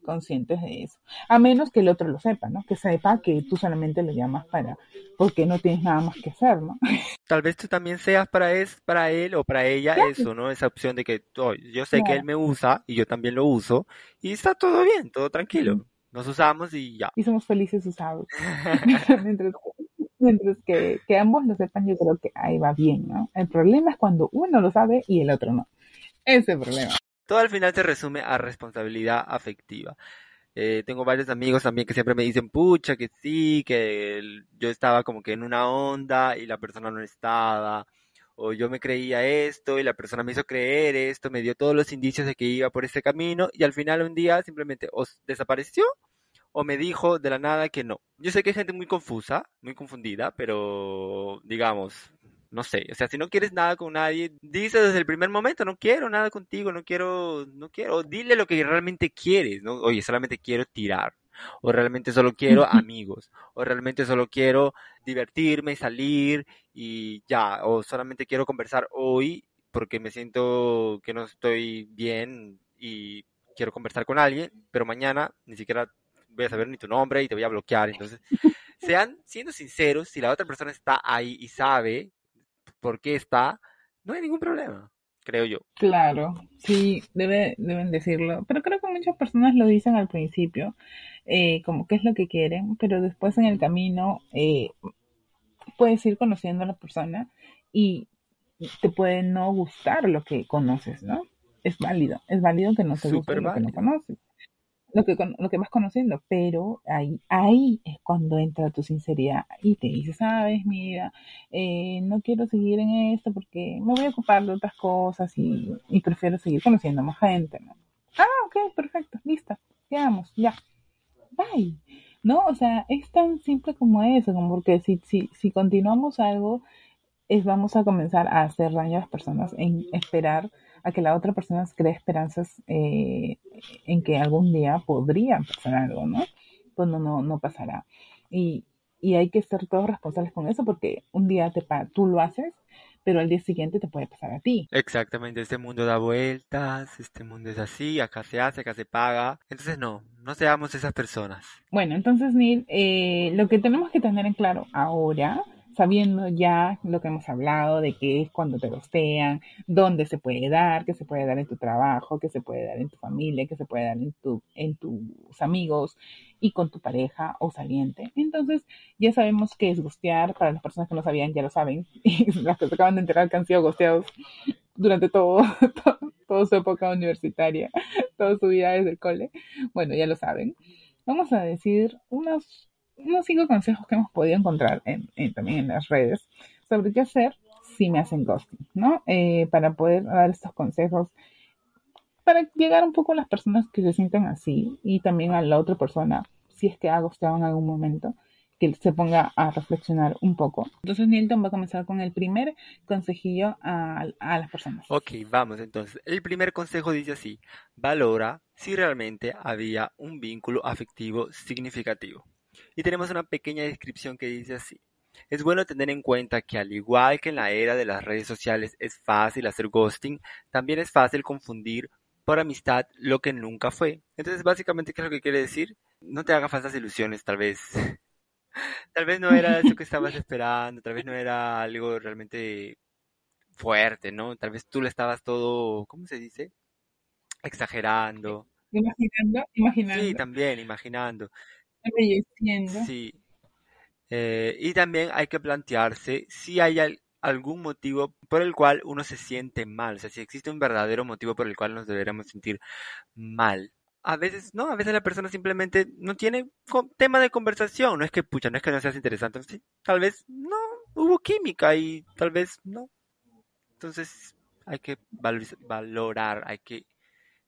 conscientes 0.00 0.60
de 0.60 0.82
eso. 0.82 0.98
A 1.28 1.38
menos 1.38 1.70
que 1.70 1.80
el 1.80 1.88
otro 1.88 2.08
lo 2.08 2.18
sepa, 2.18 2.48
¿no? 2.48 2.64
Que 2.66 2.76
sepa 2.76 3.20
que 3.22 3.42
tú 3.48 3.56
solamente 3.56 4.02
lo 4.02 4.12
llamas 4.12 4.46
para, 4.46 4.76
porque 5.16 5.46
no 5.46 5.58
tienes 5.58 5.82
nada 5.82 6.00
más 6.00 6.16
que 6.16 6.30
hacer, 6.30 6.60
¿no? 6.60 6.78
Tal 7.26 7.42
vez 7.42 7.56
tú 7.56 7.68
también 7.68 7.98
seas 7.98 8.28
para, 8.28 8.52
es, 8.52 8.80
para 8.84 9.10
él 9.10 9.34
o 9.34 9.44
para 9.44 9.64
ella 9.66 9.96
eso, 10.10 10.34
¿no? 10.34 10.50
Esa 10.50 10.66
opción 10.66 10.96
de 10.96 11.04
que 11.04 11.24
oh, 11.38 11.54
yo 11.54 11.86
sé 11.86 12.02
que 12.04 12.14
él 12.14 12.24
me 12.24 12.34
usa 12.34 12.82
y 12.86 12.96
yo 12.96 13.06
también 13.06 13.36
lo 13.36 13.44
uso 13.44 13.86
y 14.20 14.32
está 14.32 14.54
todo 14.54 14.82
bien, 14.82 15.10
todo 15.10 15.30
tranquilo. 15.30 15.86
Nos 16.12 16.26
usamos 16.26 16.74
y 16.74 16.98
ya. 16.98 17.10
Y 17.14 17.22
somos 17.22 17.44
felices 17.46 17.86
usados. 17.86 18.26
mientras, 20.18 20.58
que, 20.66 21.00
que 21.06 21.18
ambos 21.18 21.44
lo 21.46 21.56
sepan, 21.56 21.86
yo 21.86 21.96
creo 21.96 22.18
que 22.18 22.30
ahí 22.34 22.58
va 22.58 22.72
bien, 22.72 23.08
¿no? 23.08 23.30
El 23.34 23.48
problema 23.48 23.92
es 23.92 23.96
cuando 23.96 24.28
uno 24.32 24.60
lo 24.60 24.70
sabe 24.70 25.02
y 25.06 25.20
el 25.20 25.30
otro 25.30 25.52
no. 25.52 25.68
Ese 26.24 26.56
problema. 26.56 26.92
Todo 27.26 27.38
al 27.38 27.48
final 27.48 27.72
se 27.72 27.82
resume 27.82 28.20
a 28.20 28.38
responsabilidad 28.38 29.24
afectiva. 29.26 29.96
Eh, 30.54 30.82
tengo 30.84 31.04
varios 31.04 31.28
amigos 31.28 31.62
también 31.62 31.86
que 31.86 31.94
siempre 31.94 32.14
me 32.14 32.24
dicen, 32.24 32.50
pucha, 32.50 32.96
que 32.96 33.08
sí, 33.22 33.62
que 33.64 34.42
yo 34.58 34.68
estaba 34.68 35.04
como 35.04 35.22
que 35.22 35.32
en 35.32 35.42
una 35.42 35.68
onda 35.68 36.36
y 36.36 36.46
la 36.46 36.58
persona 36.58 36.90
no 36.90 37.00
estaba, 37.00 37.86
o 38.42 38.54
yo 38.54 38.70
me 38.70 38.80
creía 38.80 39.26
esto 39.26 39.78
y 39.78 39.82
la 39.82 39.92
persona 39.94 40.22
me 40.22 40.32
hizo 40.32 40.44
creer 40.44 40.96
esto, 40.96 41.30
me 41.30 41.42
dio 41.42 41.54
todos 41.54 41.74
los 41.74 41.92
indicios 41.92 42.26
de 42.26 42.34
que 42.34 42.46
iba 42.46 42.70
por 42.70 42.86
ese 42.86 43.02
camino 43.02 43.50
y 43.52 43.64
al 43.64 43.74
final 43.74 44.02
un 44.02 44.14
día 44.14 44.42
simplemente 44.42 44.88
os 44.92 45.20
desapareció 45.26 45.84
o 46.52 46.64
me 46.64 46.78
dijo 46.78 47.18
de 47.18 47.30
la 47.30 47.38
nada 47.38 47.68
que 47.68 47.84
no. 47.84 48.00
Yo 48.16 48.30
sé 48.30 48.42
que 48.42 48.50
hay 48.50 48.54
gente 48.54 48.72
muy 48.72 48.86
confusa, 48.86 49.44
muy 49.60 49.74
confundida, 49.74 50.34
pero 50.34 51.40
digamos, 51.44 52.12
no 52.50 52.64
sé, 52.64 52.86
o 52.90 52.94
sea, 52.94 53.08
si 53.08 53.18
no 53.18 53.28
quieres 53.28 53.52
nada 53.52 53.76
con 53.76 53.92
nadie, 53.92 54.32
dice 54.40 54.80
desde 54.80 54.98
el 54.98 55.06
primer 55.06 55.28
momento, 55.28 55.64
no 55.66 55.76
quiero 55.76 56.08
nada 56.08 56.30
contigo, 56.30 56.72
no 56.72 56.82
quiero, 56.82 57.46
no 57.46 57.68
quiero, 57.68 58.02
dile 58.02 58.36
lo 58.36 58.46
que 58.46 58.64
realmente 58.64 59.10
quieres, 59.10 59.62
¿no? 59.62 59.74
Oye, 59.82 60.02
solamente 60.02 60.38
quiero 60.38 60.64
tirar, 60.64 61.14
o 61.62 61.72
realmente 61.72 62.12
solo 62.12 62.32
quiero 62.34 62.64
amigos, 62.70 63.30
o 63.54 63.64
realmente 63.64 64.04
solo 64.06 64.28
quiero 64.28 64.74
divertirme, 65.04 65.76
salir 65.76 66.46
y 66.72 67.22
ya, 67.26 67.64
o 67.64 67.82
solamente 67.82 68.26
quiero 68.26 68.46
conversar 68.46 68.88
hoy 68.90 69.44
porque 69.70 70.00
me 70.00 70.10
siento 70.10 71.00
que 71.04 71.14
no 71.14 71.24
estoy 71.24 71.84
bien 71.90 72.58
y 72.76 73.24
quiero 73.56 73.72
conversar 73.72 74.04
con 74.04 74.18
alguien, 74.18 74.50
pero 74.70 74.84
mañana 74.84 75.30
ni 75.46 75.56
siquiera 75.56 75.90
voy 76.28 76.44
a 76.44 76.48
saber 76.48 76.68
ni 76.68 76.76
tu 76.76 76.88
nombre 76.88 77.22
y 77.22 77.28
te 77.28 77.34
voy 77.34 77.44
a 77.44 77.48
bloquear. 77.48 77.90
Entonces, 77.90 78.20
sean 78.80 79.18
siendo 79.24 79.52
sinceros, 79.52 80.08
si 80.08 80.20
la 80.20 80.30
otra 80.30 80.46
persona 80.46 80.70
está 80.70 81.00
ahí 81.04 81.36
y 81.38 81.48
sabe 81.48 82.10
por 82.80 83.00
qué 83.00 83.14
está, 83.14 83.60
no 84.04 84.14
hay 84.14 84.22
ningún 84.22 84.40
problema, 84.40 84.90
creo 85.30 85.44
yo. 85.44 85.58
Claro, 85.74 86.34
sí, 86.58 87.02
debe, 87.14 87.54
deben 87.58 87.90
decirlo, 87.90 88.44
pero 88.48 88.62
creo 88.62 88.80
que 88.80 88.92
muchas 88.92 89.16
personas 89.16 89.54
lo 89.54 89.66
dicen 89.66 89.96
al 89.96 90.08
principio, 90.08 90.74
eh, 91.24 91.62
como 91.62 91.86
qué 91.86 91.96
es 91.96 92.04
lo 92.04 92.14
que 92.14 92.28
quieren, 92.28 92.76
pero 92.76 93.00
después 93.00 93.38
en 93.38 93.44
el 93.44 93.58
camino 93.58 94.20
eh, 94.32 94.70
puedes 95.78 96.04
ir 96.06 96.18
conociendo 96.18 96.64
a 96.64 96.66
la 96.66 96.74
persona 96.74 97.28
y 97.72 98.08
te 98.82 98.90
puede 98.90 99.22
no 99.22 99.52
gustar 99.52 100.08
lo 100.08 100.22
que 100.22 100.46
conoces, 100.46 101.02
¿no? 101.02 101.22
Es 101.62 101.78
válido, 101.78 102.20
es 102.26 102.40
válido 102.40 102.74
que 102.74 102.84
no 102.84 102.96
te 102.96 103.10
guste 103.10 103.40
lo 103.40 103.54
que 103.54 103.60
no 103.60 103.72
conoces 103.72 104.18
lo 104.92 105.04
que, 105.04 105.16
lo 105.38 105.48
que 105.48 105.58
vas 105.58 105.70
conociendo, 105.70 106.22
pero 106.28 106.82
ahí, 106.86 107.20
ahí 107.28 107.80
es 107.84 107.98
cuando 108.02 108.38
entra 108.38 108.70
tu 108.70 108.82
sinceridad 108.82 109.44
y 109.62 109.76
te 109.76 109.88
dices, 109.88 110.16
sabes, 110.16 110.64
mira, 110.64 111.12
eh, 111.50 112.00
no 112.02 112.20
quiero 112.20 112.46
seguir 112.46 112.80
en 112.80 113.12
esto 113.14 113.32
porque 113.32 113.78
me 113.80 113.94
voy 113.94 114.06
a 114.06 114.10
ocupar 114.10 114.44
de 114.44 114.52
otras 114.52 114.74
cosas 114.74 115.32
y, 115.36 115.76
prefiero 116.02 116.38
seguir 116.38 116.62
conociendo 116.62 117.02
más 117.02 117.18
gente, 117.18 117.60
¿no? 117.60 117.76
Ah, 118.18 118.24
ok, 118.46 118.74
perfecto, 118.74 119.18
listo, 119.24 119.56
quedamos, 119.88 120.32
ya, 120.36 120.54
bye. 121.30 121.76
¿No? 122.22 122.40
O 122.46 122.54
sea, 122.54 122.84
es 122.90 123.10
tan 123.10 123.38
simple 123.40 123.74
como 123.74 124.02
eso, 124.02 124.34
como 124.34 124.50
porque 124.50 124.80
si, 124.80 125.00
si, 125.04 125.30
si 125.32 125.50
continuamos 125.52 126.20
algo, 126.20 126.62
es 127.28 127.44
vamos 127.44 127.76
a 127.76 127.84
comenzar 127.84 128.28
a 128.28 128.42
hacer 128.42 128.72
daño 128.72 128.98
a 128.98 129.00
las 129.00 129.08
personas 129.08 129.54
en 129.56 129.86
esperar 129.92 130.50
a 130.82 130.92
que 130.92 131.02
la 131.02 131.14
otra 131.14 131.32
persona 131.32 131.64
cree 131.74 131.92
esperanzas 131.92 132.62
eh, 132.66 133.38
en 133.86 134.02
que 134.02 134.18
algún 134.18 134.52
día 134.52 134.82
podría 134.86 135.40
pasar 135.40 135.74
algo, 135.74 136.06
¿no? 136.06 136.24
Pues 136.74 136.88
no, 136.88 136.98
no, 137.22 137.38
pasará. 137.38 137.84
Y, 138.30 138.64
y 139.00 139.14
hay 139.14 139.30
que 139.30 139.42
ser 139.42 139.66
todos 139.66 139.88
responsables 139.88 140.32
con 140.32 140.48
eso 140.48 140.64
porque 140.64 141.04
un 141.12 141.28
día 141.28 141.50
te 141.50 141.64
tú 141.92 142.06
lo 142.06 142.20
haces, 142.20 142.54
pero 143.04 143.20
al 143.20 143.28
día 143.28 143.40
siguiente 143.40 143.80
te 143.80 143.88
puede 143.88 144.06
pasar 144.06 144.32
a 144.32 144.40
ti. 144.40 144.68
Exactamente, 144.70 145.40
este 145.40 145.58
mundo 145.58 145.84
da 145.86 145.98
vueltas, 145.98 147.00
este 147.00 147.24
mundo 147.24 147.50
es 147.50 147.58
así, 147.58 148.00
acá 148.00 148.22
se 148.22 148.40
hace, 148.40 148.60
acá 148.60 148.74
se 148.74 148.84
paga. 148.84 149.38
Entonces 149.48 149.78
no, 149.78 150.02
no 150.22 150.34
seamos 150.34 150.74
esas 150.74 150.92
personas. 150.92 151.46
Bueno, 151.70 151.94
entonces 151.94 152.34
Neil, 152.34 152.64
eh, 152.68 153.32
lo 153.34 153.48
que 153.48 153.58
tenemos 153.58 153.90
que 153.90 154.00
tener 154.00 154.26
en 154.26 154.34
claro 154.34 154.66
ahora 154.72 155.42
sabiendo 155.80 156.28
ya 156.28 156.78
lo 156.84 157.00
que 157.00 157.08
hemos 157.08 157.26
hablado 157.30 157.80
de 157.80 157.94
qué 157.94 158.20
es 158.20 158.30
cuando 158.30 158.58
te 158.58 158.68
gostean, 158.68 159.40
dónde 159.66 160.04
se 160.04 160.18
puede 160.18 160.50
dar, 160.50 160.84
qué 160.84 160.92
se 160.92 161.06
puede 161.06 161.24
dar 161.24 161.38
en 161.38 161.46
tu 161.46 161.56
trabajo, 161.56 162.18
qué 162.18 162.28
se 162.28 162.42
puede 162.42 162.66
dar 162.66 162.76
en 162.76 162.90
tu 162.90 162.98
familia, 162.98 163.46
qué 163.46 163.56
se 163.56 163.64
puede 163.64 163.86
dar 163.86 163.96
en, 163.96 164.12
tu, 164.12 164.42
tus 164.78 165.40
amigos 165.40 165.96
y 166.38 166.52
con 166.52 166.68
tu 166.68 166.80
pareja 166.80 167.34
o 167.40 167.50
saliente. 167.50 168.12
Entonces, 168.14 168.66
ya 168.98 169.10
sabemos 169.14 169.56
qué 169.56 169.70
es 169.70 169.80
gostear. 169.80 170.34
Para 170.34 170.52
las 170.52 170.60
personas 170.60 170.86
que 170.86 170.94
no 170.94 171.02
sabían, 171.02 171.32
ya 171.32 171.40
lo 171.40 171.48
saben. 171.48 171.86
Y 172.04 172.30
las 172.42 172.58
que 172.58 172.66
acaban 172.66 172.96
de 172.96 173.00
enterar 173.00 173.30
que 173.30 173.38
han 173.38 173.46
sido 173.46 173.62
gosteados 173.62 174.04
durante 174.74 175.08
toda 175.08 175.56
su 176.46 176.56
época 176.56 176.90
universitaria, 176.90 177.70
toda 178.18 178.36
su 178.36 178.48
vida 178.48 178.72
desde 178.72 178.90
el 178.90 178.98
cole. 178.98 179.30
Bueno, 179.72 179.94
ya 179.94 180.06
lo 180.06 180.16
saben. 180.16 180.54
Vamos 181.06 181.32
a 181.32 181.40
decir 181.40 181.96
unos 182.10 182.69
unos 183.04 183.26
cinco 183.26 183.46
consejos 183.46 183.86
que 183.86 183.94
hemos 183.94 184.10
podido 184.10 184.36
encontrar 184.36 184.82
en, 184.84 185.08
también 185.34 185.58
en 185.58 185.68
las 185.68 185.88
redes 185.88 186.28
sobre 186.68 186.92
qué 186.92 187.00
hacer 187.00 187.36
si 187.76 187.90
me 187.90 187.98
hacen 187.98 188.24
ghosting, 188.24 188.66
¿no? 188.74 189.02
Eh, 189.06 189.46
para 189.50 189.74
poder 189.74 190.04
dar 190.04 190.30
estos 190.30 190.52
consejos, 190.52 191.08
para 192.24 192.48
llegar 192.54 192.84
un 192.84 192.92
poco 192.92 193.12
a 193.12 193.16
las 193.16 193.28
personas 193.28 193.66
que 193.72 193.82
se 193.82 193.92
sienten 193.92 194.26
así 194.26 194.78
y 194.82 195.00
también 195.00 195.32
a 195.32 195.42
la 195.42 195.58
otra 195.58 195.76
persona, 195.76 196.24
si 196.48 196.66
es 196.66 196.78
que 196.78 196.90
ha 196.90 197.00
ghosteado 197.00 197.36
en 197.36 197.44
algún 197.44 197.66
momento, 197.66 198.14
que 198.60 198.74
se 198.74 198.92
ponga 198.92 199.32
a 199.36 199.50
reflexionar 199.50 200.16
un 200.20 200.36
poco. 200.36 200.68
Entonces 200.82 201.08
Nilton 201.08 201.42
va 201.42 201.48
a 201.48 201.50
comenzar 201.50 201.86
con 201.86 202.00
el 202.00 202.12
primer 202.12 202.54
consejillo 202.84 203.56
a, 203.62 204.04
a 204.20 204.38
las 204.38 204.50
personas. 204.50 204.84
Ok, 204.90 205.12
vamos 205.30 205.58
entonces. 205.60 205.98
El 206.04 206.20
primer 206.20 206.52
consejo 206.52 206.92
dice 206.92 207.12
así, 207.12 207.40
valora 207.74 208.42
si 208.54 208.76
realmente 208.76 209.32
había 209.42 209.92
un 209.96 210.20
vínculo 210.20 210.64
afectivo 210.64 211.32
significativo. 211.32 212.24
Y 212.76 212.82
tenemos 212.82 213.10
una 213.10 213.22
pequeña 213.22 213.62
descripción 213.64 214.16
que 214.16 214.26
dice 214.26 214.54
así. 214.54 214.80
Es 215.28 215.42
bueno 215.42 215.64
tener 215.64 215.90
en 215.90 216.02
cuenta 216.02 216.42
que 216.42 216.58
al 216.58 216.72
igual 216.72 217.20
que 217.20 217.30
en 217.30 217.36
la 217.36 217.50
era 217.50 217.74
de 217.74 217.84
las 217.84 218.04
redes 218.04 218.26
sociales 218.26 218.76
es 218.78 218.98
fácil 219.00 219.46
hacer 219.46 219.68
ghosting, 219.68 220.20
también 220.50 220.78
es 220.78 220.90
fácil 220.90 221.22
confundir 221.22 221.90
por 222.24 222.38
amistad 222.38 222.86
lo 222.94 223.18
que 223.20 223.32
nunca 223.32 223.70
fue. 223.70 224.02
Entonces, 224.16 224.42
básicamente, 224.42 224.92
¿qué 224.92 225.02
es 225.02 225.04
lo 225.04 225.10
que 225.10 225.20
quiere 225.20 225.40
decir? 225.40 225.76
No 226.00 226.24
te 226.24 226.32
haga 226.32 226.48
falsas 226.48 226.74
ilusiones, 226.74 227.24
tal 227.24 227.36
vez. 227.36 227.60
tal 228.92 229.04
vez 229.04 229.20
no 229.20 229.30
era 229.30 229.58
eso 229.60 229.74
que 229.74 229.82
estabas 229.82 230.14
esperando, 230.14 230.82
tal 230.82 230.94
vez 230.94 231.04
no 231.04 231.14
era 231.14 231.62
algo 231.62 231.98
realmente 231.98 232.78
fuerte, 233.54 234.12
¿no? 234.12 234.36
Tal 234.36 234.50
vez 234.50 234.66
tú 234.66 234.80
le 234.80 234.88
estabas 234.88 235.22
todo, 235.22 235.86
¿cómo 235.86 236.06
se 236.06 236.18
dice? 236.18 236.52
Exagerando. 237.42 238.46
Imaginando, 238.72 239.44
imaginando. 239.54 240.04
Sí, 240.04 240.14
también, 240.14 240.60
imaginando. 240.60 241.30
Eh, 244.10 244.56
y 244.58 244.74
también 244.74 245.10
hay 245.12 245.28
que 245.28 245.38
plantearse 245.38 246.26
si 246.28 246.58
hay 246.60 246.78
algún 247.20 247.62
motivo 247.62 248.14
por 248.28 248.42
el 248.42 248.54
cual 248.54 248.80
uno 248.84 249.04
se 249.04 249.16
siente 249.16 249.66
mal, 249.66 249.96
o 249.96 249.98
sea, 250.00 250.10
si 250.10 250.20
existe 250.20 250.50
un 250.50 250.58
verdadero 250.58 251.04
motivo 251.04 251.34
por 251.36 251.46
el 251.46 251.56
cual 251.56 251.74
nos 251.74 251.86
deberíamos 251.86 252.26
sentir 252.26 252.58
mal. 253.14 253.72
A 254.02 254.16
veces 254.16 254.54
no, 254.54 254.70
a 254.70 254.76
veces 254.76 254.94
la 254.94 255.02
persona 255.02 255.28
simplemente 255.28 255.86
no 255.98 256.16
tiene 256.16 256.50
tema 256.96 257.20
de 257.20 257.30
conversación, 257.30 257.98
no 257.98 258.04
es 258.04 258.10
que 258.10 258.22
pucha, 258.22 258.50
no 258.50 258.56
es 258.56 258.62
que 258.62 258.70
no 258.72 258.80
seas 258.80 258.96
interesante, 258.96 259.40
tal 259.84 260.00
vez 260.00 260.24
no 260.28 260.56
hubo 260.94 261.18
química 261.18 261.76
y 261.76 262.04
tal 262.16 262.30
vez 262.30 262.58
no. 262.64 262.88
Entonces 263.74 264.34
hay 264.66 264.78
que 264.78 264.98
valorar, 265.10 266.44
hay 266.46 266.58
que 266.58 266.86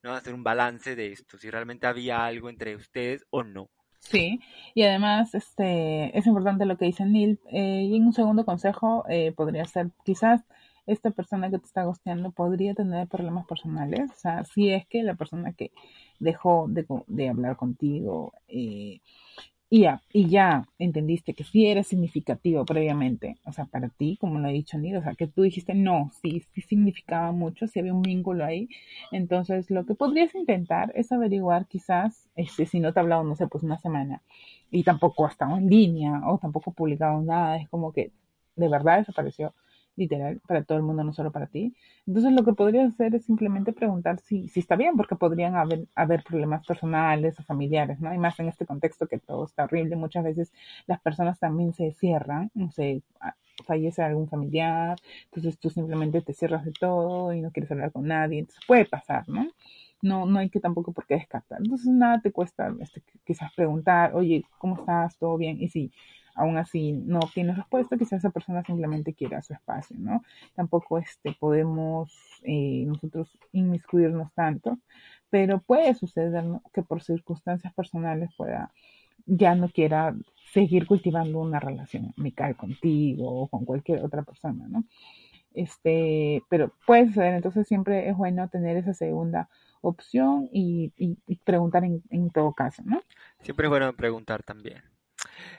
¿no? 0.02 0.12
hacer 0.14 0.34
un 0.34 0.44
balance 0.44 0.96
de 0.96 1.12
esto, 1.12 1.38
si 1.38 1.50
realmente 1.50 1.86
había 1.86 2.24
algo 2.24 2.50
entre 2.50 2.76
ustedes 2.76 3.24
o 3.30 3.42
no. 3.42 3.70
Sí, 4.02 4.40
y 4.74 4.82
además 4.82 5.34
este, 5.34 6.16
es 6.18 6.26
importante 6.26 6.66
lo 6.66 6.76
que 6.76 6.86
dice 6.86 7.06
Neil. 7.06 7.40
Eh, 7.50 7.84
y 7.88 7.96
en 7.96 8.06
un 8.06 8.12
segundo 8.12 8.44
consejo 8.44 9.04
eh, 9.08 9.32
podría 9.32 9.64
ser, 9.64 9.90
quizás 10.04 10.42
esta 10.86 11.10
persona 11.10 11.50
que 11.50 11.58
te 11.58 11.66
está 11.66 11.84
gosteando 11.84 12.32
podría 12.32 12.74
tener 12.74 13.08
problemas 13.08 13.46
personales. 13.46 14.10
O 14.10 14.14
sea, 14.20 14.44
si 14.44 14.70
es 14.70 14.86
que 14.86 15.02
la 15.02 15.14
persona 15.14 15.52
que 15.52 15.70
dejó 16.18 16.66
de, 16.68 16.84
de 17.06 17.28
hablar 17.28 17.56
contigo 17.56 18.34
eh, 18.48 19.00
y 19.74 19.80
ya, 19.84 20.02
y 20.12 20.28
ya 20.28 20.68
entendiste 20.78 21.32
que 21.32 21.44
sí 21.44 21.66
era 21.66 21.82
significativo 21.82 22.62
previamente, 22.66 23.38
o 23.46 23.52
sea, 23.52 23.64
para 23.64 23.88
ti, 23.88 24.18
como 24.20 24.38
lo 24.38 24.48
ha 24.48 24.50
dicho 24.50 24.76
Nido, 24.76 25.00
o 25.00 25.02
sea, 25.02 25.14
que 25.14 25.26
tú 25.26 25.44
dijiste 25.44 25.74
no, 25.74 26.10
sí, 26.20 26.44
sí 26.52 26.60
significaba 26.60 27.32
mucho, 27.32 27.66
si 27.66 27.78
había 27.80 27.94
un 27.94 28.02
vínculo 28.02 28.44
ahí. 28.44 28.68
Entonces, 29.12 29.70
lo 29.70 29.86
que 29.86 29.94
podrías 29.94 30.34
intentar 30.34 30.92
es 30.94 31.10
averiguar 31.10 31.66
quizás, 31.68 32.28
este, 32.36 32.66
si 32.66 32.80
no 32.80 32.92
te 32.92 33.00
ha 33.00 33.02
hablado, 33.02 33.24
no 33.24 33.34
sé, 33.34 33.46
pues 33.46 33.64
una 33.64 33.78
semana, 33.78 34.20
y 34.70 34.82
tampoco 34.84 35.24
ha 35.24 35.32
en 35.56 35.70
línea, 35.70 36.20
o 36.26 36.36
tampoco 36.36 36.72
publicado 36.72 37.22
nada, 37.22 37.56
es 37.56 37.66
como 37.70 37.94
que 37.94 38.12
de 38.56 38.68
verdad 38.68 38.98
desapareció 38.98 39.54
literal, 39.96 40.40
para 40.46 40.62
todo 40.64 40.78
el 40.78 40.84
mundo, 40.84 41.04
no 41.04 41.12
solo 41.12 41.32
para 41.32 41.46
ti. 41.46 41.74
Entonces 42.06 42.32
lo 42.32 42.44
que 42.44 42.52
podrías 42.52 42.92
hacer 42.92 43.14
es 43.14 43.24
simplemente 43.24 43.72
preguntar 43.72 44.20
si, 44.20 44.48
si 44.48 44.60
está 44.60 44.76
bien, 44.76 44.96
porque 44.96 45.16
podrían 45.16 45.56
haber, 45.56 45.86
haber 45.94 46.22
problemas 46.24 46.66
personales 46.66 47.38
o 47.38 47.42
familiares, 47.42 48.00
¿no? 48.00 48.12
Y 48.14 48.18
más 48.18 48.38
en 48.40 48.48
este 48.48 48.66
contexto 48.66 49.06
que 49.06 49.18
todo 49.18 49.44
está 49.44 49.64
horrible, 49.64 49.96
muchas 49.96 50.24
veces 50.24 50.52
las 50.86 51.00
personas 51.00 51.38
también 51.38 51.74
se 51.74 51.92
cierran, 51.92 52.50
no 52.54 52.70
sé, 52.70 53.02
fallece 53.66 54.02
algún 54.02 54.28
familiar, 54.28 54.98
entonces 55.26 55.58
tú 55.58 55.70
simplemente 55.70 56.20
te 56.22 56.32
cierras 56.32 56.64
de 56.64 56.72
todo 56.72 57.32
y 57.32 57.40
no 57.40 57.50
quieres 57.50 57.70
hablar 57.70 57.92
con 57.92 58.06
nadie, 58.06 58.40
entonces 58.40 58.64
puede 58.66 58.84
pasar, 58.84 59.28
¿no? 59.28 59.48
No, 60.02 60.26
no 60.26 60.40
hay 60.40 60.50
que 60.50 60.58
tampoco 60.58 60.92
por 60.92 61.06
qué 61.06 61.14
descartar. 61.14 61.60
Entonces 61.62 61.86
nada 61.86 62.20
te 62.20 62.32
cuesta 62.32 62.74
este, 62.80 63.02
quizás 63.24 63.52
preguntar, 63.54 64.14
oye, 64.16 64.44
¿cómo 64.58 64.76
estás? 64.76 65.16
¿Todo 65.16 65.36
bien? 65.38 65.60
Y 65.60 65.68
si 65.68 65.92
aún 66.34 66.56
así 66.56 66.92
no 66.92 67.20
obtiene 67.20 67.54
respuesta, 67.54 67.96
quizás 67.96 68.20
esa 68.20 68.30
persona 68.30 68.64
simplemente 68.64 69.14
quiera 69.14 69.42
su 69.42 69.52
espacio, 69.52 69.96
¿no? 69.98 70.22
Tampoco 70.54 70.98
este, 70.98 71.32
podemos 71.38 72.12
eh, 72.42 72.84
nosotros 72.86 73.38
inmiscuirnos 73.52 74.32
tanto, 74.34 74.78
pero 75.30 75.60
puede 75.60 75.94
suceder 75.94 76.44
que 76.72 76.82
por 76.82 77.02
circunstancias 77.02 77.72
personales 77.74 78.30
pueda 78.36 78.72
ya 79.26 79.54
no 79.54 79.68
quiera 79.68 80.14
seguir 80.52 80.86
cultivando 80.86 81.38
una 81.38 81.60
relación 81.60 82.12
amical 82.18 82.56
contigo 82.56 83.42
o 83.42 83.48
con 83.48 83.64
cualquier 83.64 84.04
otra 84.04 84.22
persona, 84.22 84.66
¿no? 84.68 84.84
Este, 85.54 86.42
pero 86.48 86.72
puede 86.86 87.08
suceder, 87.08 87.34
entonces 87.34 87.68
siempre 87.68 88.08
es 88.08 88.16
bueno 88.16 88.48
tener 88.48 88.76
esa 88.76 88.94
segunda 88.94 89.48
opción 89.82 90.48
y, 90.52 90.92
preguntar 91.44 91.84
en, 91.84 92.02
en 92.10 92.30
todo 92.30 92.52
caso, 92.52 92.82
¿no? 92.84 93.02
Siempre 93.40 93.66
es 93.66 93.70
bueno 93.70 93.92
preguntar 93.94 94.42
también. 94.42 94.82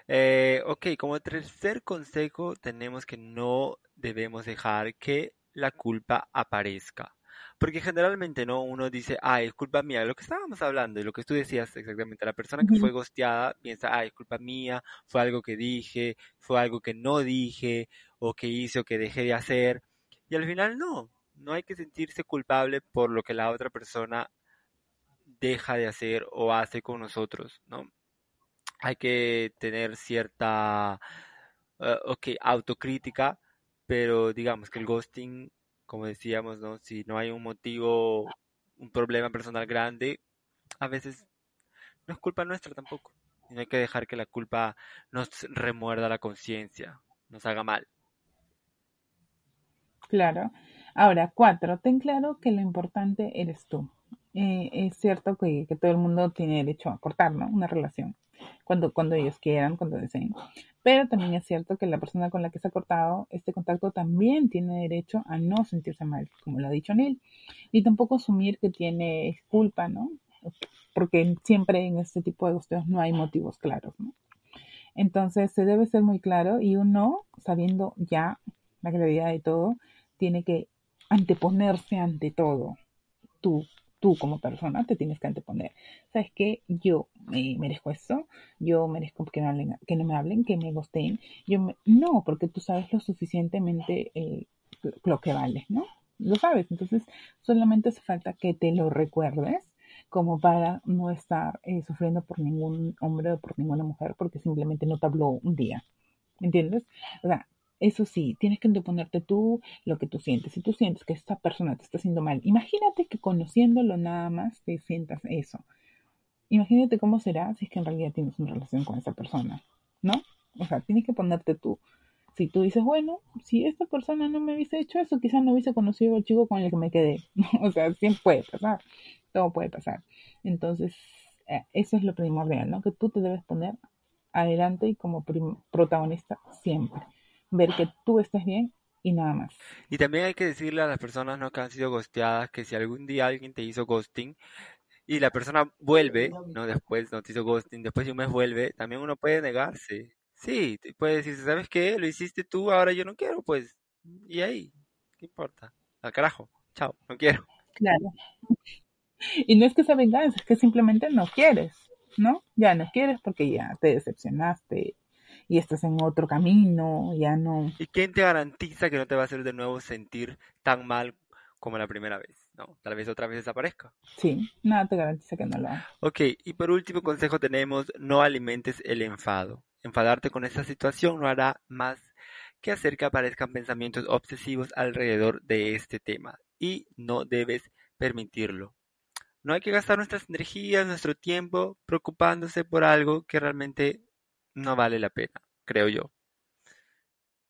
Eh, 0.07 0.61
ok, 0.65 0.87
como 0.97 1.19
tercer 1.19 1.83
consejo 1.83 2.55
tenemos 2.55 3.05
que 3.05 3.17
no 3.17 3.77
debemos 3.95 4.45
dejar 4.45 4.95
que 4.95 5.33
la 5.53 5.71
culpa 5.71 6.29
aparezca. 6.33 7.15
Porque 7.57 7.81
generalmente, 7.81 8.45
¿no? 8.45 8.61
Uno 8.63 8.89
dice, 8.89 9.17
ay, 9.21 9.47
es 9.47 9.53
culpa 9.53 9.83
mía. 9.83 10.03
Lo 10.05 10.15
que 10.15 10.23
estábamos 10.23 10.61
hablando 10.61 10.99
y 10.99 11.03
lo 11.03 11.13
que 11.13 11.23
tú 11.23 11.33
decías 11.33 11.75
exactamente, 11.77 12.25
la 12.25 12.33
persona 12.33 12.63
que 12.69 12.79
fue 12.79 12.91
gosteada 12.91 13.55
piensa, 13.61 13.95
ay, 13.95 14.07
es 14.07 14.13
culpa 14.13 14.37
mía, 14.37 14.83
fue 15.07 15.21
algo 15.21 15.41
que 15.41 15.55
dije, 15.55 16.17
fue 16.39 16.59
algo 16.59 16.81
que 16.81 16.93
no 16.93 17.19
dije, 17.19 17.89
o 18.19 18.33
que 18.33 18.47
hice 18.47 18.79
o 18.79 18.83
que 18.83 18.97
dejé 18.97 19.23
de 19.23 19.33
hacer. 19.33 19.83
Y 20.29 20.35
al 20.35 20.45
final 20.45 20.77
no, 20.77 21.11
no 21.35 21.53
hay 21.53 21.63
que 21.63 21.75
sentirse 21.75 22.23
culpable 22.23 22.81
por 22.81 23.09
lo 23.11 23.23
que 23.23 23.33
la 23.33 23.51
otra 23.51 23.69
persona 23.69 24.29
deja 25.25 25.75
de 25.75 25.87
hacer 25.87 26.25
o 26.31 26.53
hace 26.53 26.81
con 26.81 26.99
nosotros, 26.99 27.61
¿no? 27.65 27.91
Hay 28.83 28.97
que 28.97 29.53
tener 29.59 29.95
cierta, 29.95 30.99
uh, 31.79 32.11
ok, 32.11 32.27
autocrítica, 32.41 33.39
pero 33.85 34.33
digamos 34.33 34.69
que 34.69 34.79
el 34.79 34.85
ghosting, 34.85 35.49
como 35.85 36.05
decíamos, 36.05 36.59
¿no? 36.59 36.77
Si 36.79 37.05
no 37.07 37.17
hay 37.17 37.31
un 37.31 37.41
motivo, 37.41 38.25
un 38.77 38.91
problema 38.91 39.29
personal 39.29 39.65
grande, 39.65 40.19
a 40.79 40.87
veces 40.87 41.25
no 42.05 42.13
es 42.13 42.19
culpa 42.19 42.43
nuestra 42.43 42.73
tampoco. 42.73 43.13
Y 43.49 43.53
no 43.53 43.61
hay 43.61 43.67
que 43.67 43.77
dejar 43.77 44.05
que 44.05 44.17
la 44.17 44.25
culpa 44.25 44.75
nos 45.11 45.29
remuerda 45.49 46.09
la 46.09 46.17
conciencia, 46.17 46.99
nos 47.29 47.45
haga 47.45 47.63
mal. 47.63 47.87
Claro. 50.09 50.51
Ahora, 50.93 51.31
cuatro, 51.33 51.79
ten 51.79 51.99
claro 51.99 52.37
que 52.41 52.51
lo 52.51 52.59
importante 52.59 53.31
eres 53.39 53.65
tú. 53.67 53.89
Eh, 54.33 54.69
es 54.73 54.97
cierto 54.97 55.35
que, 55.35 55.67
todo 55.79 55.91
el 55.91 55.97
mundo 55.97 56.31
tiene 56.31 56.57
derecho 56.57 56.89
a 56.89 56.97
cortar, 56.97 57.33
¿no? 57.33 57.47
Una 57.47 57.67
relación, 57.67 58.15
cuando, 58.63 58.91
cuando 58.93 59.15
ellos 59.15 59.37
quieran, 59.39 59.77
cuando 59.77 59.97
deseen. 59.97 60.33
Pero 60.81 61.07
también 61.07 61.33
es 61.35 61.45
cierto 61.45 61.77
que 61.77 61.85
la 61.85 61.99
persona 61.99 62.29
con 62.29 62.41
la 62.41 62.49
que 62.49 62.59
se 62.59 62.67
ha 62.67 62.71
cortado 62.71 63.27
este 63.29 63.53
contacto 63.53 63.91
también 63.91 64.49
tiene 64.49 64.81
derecho 64.81 65.23
a 65.27 65.37
no 65.37 65.63
sentirse 65.65 66.03
mal, 66.03 66.29
como 66.43 66.59
lo 66.59 66.67
ha 66.67 66.71
dicho 66.71 66.93
Neil. 66.93 67.21
Y 67.71 67.83
tampoco 67.83 68.15
asumir 68.15 68.57
que 68.59 68.69
tiene 68.69 69.39
culpa, 69.47 69.87
¿no? 69.87 70.09
Porque 70.93 71.35
siempre 71.43 71.85
en 71.85 71.99
este 71.99 72.21
tipo 72.21 72.47
de 72.47 72.53
cuestiones 72.53 72.87
no 72.87 72.99
hay 72.99 73.13
motivos 73.13 73.57
claros, 73.57 73.93
¿no? 73.99 74.13
Entonces 74.95 75.51
se 75.51 75.65
debe 75.65 75.85
ser 75.87 76.03
muy 76.03 76.19
claro 76.19 76.61
y 76.61 76.75
uno, 76.75 77.25
sabiendo 77.37 77.93
ya 77.97 78.39
la 78.81 78.91
gravedad 78.91 79.29
de 79.31 79.39
todo, 79.39 79.75
tiene 80.17 80.43
que 80.43 80.67
anteponerse 81.09 81.97
ante 81.97 82.31
todo. 82.31 82.77
Tú, 83.41 83.65
tú 84.03 84.17
como 84.19 84.39
persona 84.47 84.85
te 84.85 84.97
tienes 84.97 85.17
que 85.19 85.27
anteponer. 85.27 85.71
¿Sabes 86.11 86.29
qué? 86.35 86.61
Yo 86.67 87.07
merezco 87.25 87.89
esto, 87.89 88.27
yo 88.59 88.85
merezco 88.89 89.23
que, 89.25 89.41
que 89.87 89.95
no 89.95 90.03
me 90.03 90.15
hablen, 90.17 90.43
que 90.43 90.57
me 90.57 90.73
gosteen. 90.73 91.19
Yo 91.47 91.57
No, 91.85 92.23
porque 92.25 92.49
tú 92.49 92.59
sabes 92.59 92.91
lo 92.91 92.99
suficientemente 92.99 94.11
eh, 94.13 94.47
lo 95.05 95.21
que 95.21 95.33
vale, 95.33 95.65
¿no? 95.69 95.85
Lo 96.19 96.35
sabes, 96.35 96.67
entonces 96.69 97.03
solamente 97.41 97.89
hace 97.89 98.01
falta 98.01 98.33
que 98.33 98.53
te 98.53 98.73
lo 98.73 98.89
recuerdes 98.89 99.63
como 100.09 100.37
para 100.39 100.81
no 100.85 101.09
estar 101.09 101.59
eh, 101.63 101.81
sufriendo 101.87 102.21
por 102.23 102.39
ningún 102.39 102.95
hombre 102.99 103.31
o 103.31 103.39
por 103.39 103.57
ninguna 103.57 103.85
mujer 103.85 104.15
porque 104.17 104.39
simplemente 104.39 104.85
no 104.85 104.97
te 104.97 105.05
habló 105.05 105.27
un 105.29 105.55
día. 105.55 105.83
¿Me 106.39 106.47
entiendes? 106.47 106.83
O 107.23 107.27
sea, 107.29 107.47
eso 107.83 108.05
sí, 108.05 108.37
tienes 108.39 108.59
que 108.59 108.69
anteponerte 108.69 109.19
tú 109.19 109.61
lo 109.83 109.97
que 109.97 110.07
tú 110.07 110.19
sientes. 110.19 110.53
Si 110.53 110.61
tú 110.61 110.71
sientes 110.71 111.03
que 111.03 111.11
esta 111.11 111.35
persona 111.35 111.75
te 111.75 111.83
está 111.83 111.97
haciendo 111.97 112.21
mal, 112.21 112.39
imagínate 112.43 113.07
que 113.07 113.19
conociéndolo 113.19 113.97
nada 113.97 114.29
más 114.29 114.61
te 114.63 114.77
sientas 114.77 115.19
eso. 115.25 115.65
Imagínate 116.47 116.97
cómo 116.97 117.19
será 117.19 117.53
si 117.55 117.65
es 117.65 117.71
que 117.71 117.79
en 117.79 117.85
realidad 117.85 118.13
tienes 118.13 118.39
una 118.39 118.53
relación 118.53 118.85
con 118.85 118.97
esa 118.97 119.11
persona, 119.11 119.63
¿no? 120.01 120.13
O 120.59 120.65
sea, 120.65 120.79
tienes 120.79 121.05
que 121.05 121.11
ponerte 121.11 121.55
tú. 121.55 121.77
Si 122.37 122.47
tú 122.47 122.61
dices, 122.61 122.81
bueno, 122.83 123.19
si 123.43 123.65
esta 123.65 123.85
persona 123.85 124.29
no 124.29 124.39
me 124.39 124.55
hubiese 124.55 124.79
hecho 124.79 124.99
eso, 124.99 125.19
quizás 125.19 125.43
no 125.43 125.51
hubiese 125.51 125.73
conocido 125.73 126.15
al 126.15 126.23
chico 126.23 126.47
con 126.47 126.61
el 126.61 126.69
que 126.69 126.77
me 126.77 126.89
quedé. 126.89 127.17
o 127.61 127.69
sea, 127.71 127.93
siempre 127.95 128.21
puede 128.23 128.43
pasar. 128.49 128.79
Todo 129.33 129.51
puede 129.51 129.69
pasar. 129.69 130.03
Entonces, 130.45 130.95
eh, 131.47 131.65
eso 131.73 131.97
es 131.97 132.03
lo 132.03 132.15
primordial, 132.15 132.69
¿no? 132.69 132.81
Que 132.81 132.91
tú 132.91 133.09
te 133.09 133.19
debes 133.19 133.43
poner 133.43 133.75
adelante 134.31 134.87
y 134.87 134.95
como 134.95 135.25
protagonista 135.69 136.39
siempre 136.61 137.01
ver 137.53 137.69
que 137.75 137.87
tú 138.05 138.19
estés 138.19 138.43
bien 138.45 138.73
y 139.03 139.13
nada 139.13 139.33
más. 139.33 139.55
Y 139.89 139.97
también 139.97 140.25
hay 140.25 140.33
que 140.33 140.45
decirle 140.45 140.81
a 140.81 140.87
las 140.87 140.97
personas 140.97 141.37
¿no? 141.37 141.51
que 141.51 141.61
han 141.61 141.69
sido 141.69 141.91
ghosteadas 141.91 142.49
que 142.51 142.65
si 142.65 142.75
algún 142.75 143.05
día 143.05 143.27
alguien 143.27 143.53
te 143.53 143.61
hizo 143.61 143.85
ghosting 143.85 144.35
y 145.05 145.19
la 145.19 145.29
persona 145.29 145.71
vuelve, 145.79 146.31
¿no? 146.53 146.65
Después 146.65 147.11
no 147.11 147.21
te 147.21 147.33
hizo 147.33 147.43
ghosting, 147.43 147.83
después 147.83 148.05
de 148.05 148.11
un 148.11 148.17
mes 148.17 148.29
vuelve, 148.29 148.71
también 148.71 149.01
uno 149.01 149.17
puede 149.17 149.41
negarse. 149.41 150.15
Sí, 150.33 150.79
puede 150.97 151.17
decir, 151.17 151.35
¿sabes 151.35 151.67
qué? 151.67 151.97
Lo 151.99 152.07
hiciste 152.07 152.43
tú, 152.43 152.71
ahora 152.71 152.93
yo 152.93 153.03
no 153.03 153.15
quiero, 153.15 153.41
pues. 153.41 153.75
Y 154.27 154.41
ahí, 154.41 154.71
¿qué 155.17 155.25
importa? 155.25 155.73
Al 156.01 156.13
carajo, 156.13 156.49
chao, 156.73 156.95
no 157.09 157.17
quiero. 157.17 157.45
Claro. 157.75 158.13
Y 159.35 159.55
no 159.55 159.65
es 159.65 159.73
que 159.73 159.83
sea 159.83 159.95
venganza, 159.95 160.37
es 160.37 160.45
que 160.45 160.55
simplemente 160.55 161.09
no 161.09 161.27
quieres, 161.27 161.75
¿no? 162.17 162.43
Ya 162.55 162.75
no 162.75 162.89
quieres 162.93 163.19
porque 163.21 163.49
ya 163.49 163.77
te 163.79 163.89
decepcionaste, 163.93 164.95
y 165.53 165.59
estás 165.59 165.83
en 165.83 166.01
otro 166.01 166.25
camino, 166.25 167.13
ya 167.15 167.35
no. 167.35 167.71
¿Y 167.77 167.85
quién 167.85 168.11
te 168.11 168.23
garantiza 168.23 168.89
que 168.89 168.97
no 168.97 169.05
te 169.05 169.13
va 169.13 169.21
a 169.21 169.25
hacer 169.25 169.43
de 169.43 169.53
nuevo 169.53 169.79
sentir 169.79 170.39
tan 170.63 170.87
mal 170.87 171.13
como 171.59 171.77
la 171.77 171.85
primera 171.85 172.17
vez? 172.17 172.49
¿no? 172.55 172.79
Tal 172.81 172.95
vez 172.95 173.07
otra 173.07 173.27
vez 173.27 173.37
desaparezca. 173.37 173.93
Sí, 174.17 174.49
nada 174.63 174.87
te 174.87 174.95
garantiza 174.95 175.37
que 175.37 175.45
no 175.45 175.59
lo 175.59 175.67
haga. 175.67 175.87
Ok, 175.99 176.21
y 176.43 176.53
por 176.53 176.71
último 176.71 177.03
consejo 177.03 177.39
tenemos, 177.39 177.85
no 177.99 178.23
alimentes 178.23 178.81
el 178.83 179.03
enfado. 179.03 179.63
Enfadarte 179.83 180.31
con 180.31 180.43
esta 180.43 180.63
situación 180.63 181.19
no 181.19 181.27
hará 181.27 181.61
más 181.67 182.01
que 182.59 182.71
hacer 182.71 182.97
que 182.97 183.05
aparezcan 183.05 183.53
pensamientos 183.53 184.05
obsesivos 184.07 184.69
alrededor 184.75 185.39
de 185.43 185.75
este 185.75 185.99
tema 185.99 186.39
y 186.57 186.87
no 186.97 187.25
debes 187.25 187.61
permitirlo. 187.99 188.73
No 189.43 189.53
hay 189.53 189.59
que 189.59 189.69
gastar 189.69 189.97
nuestras 189.97 190.27
energías, 190.27 190.87
nuestro 190.87 191.13
tiempo 191.13 191.77
preocupándose 191.85 192.65
por 192.65 192.83
algo 192.83 193.21
que 193.21 193.39
realmente 193.39 194.01
no 194.55 194.75
vale 194.75 194.99
la 194.99 195.09
pena, 195.09 195.41
creo 195.65 195.87
yo. 195.89 196.11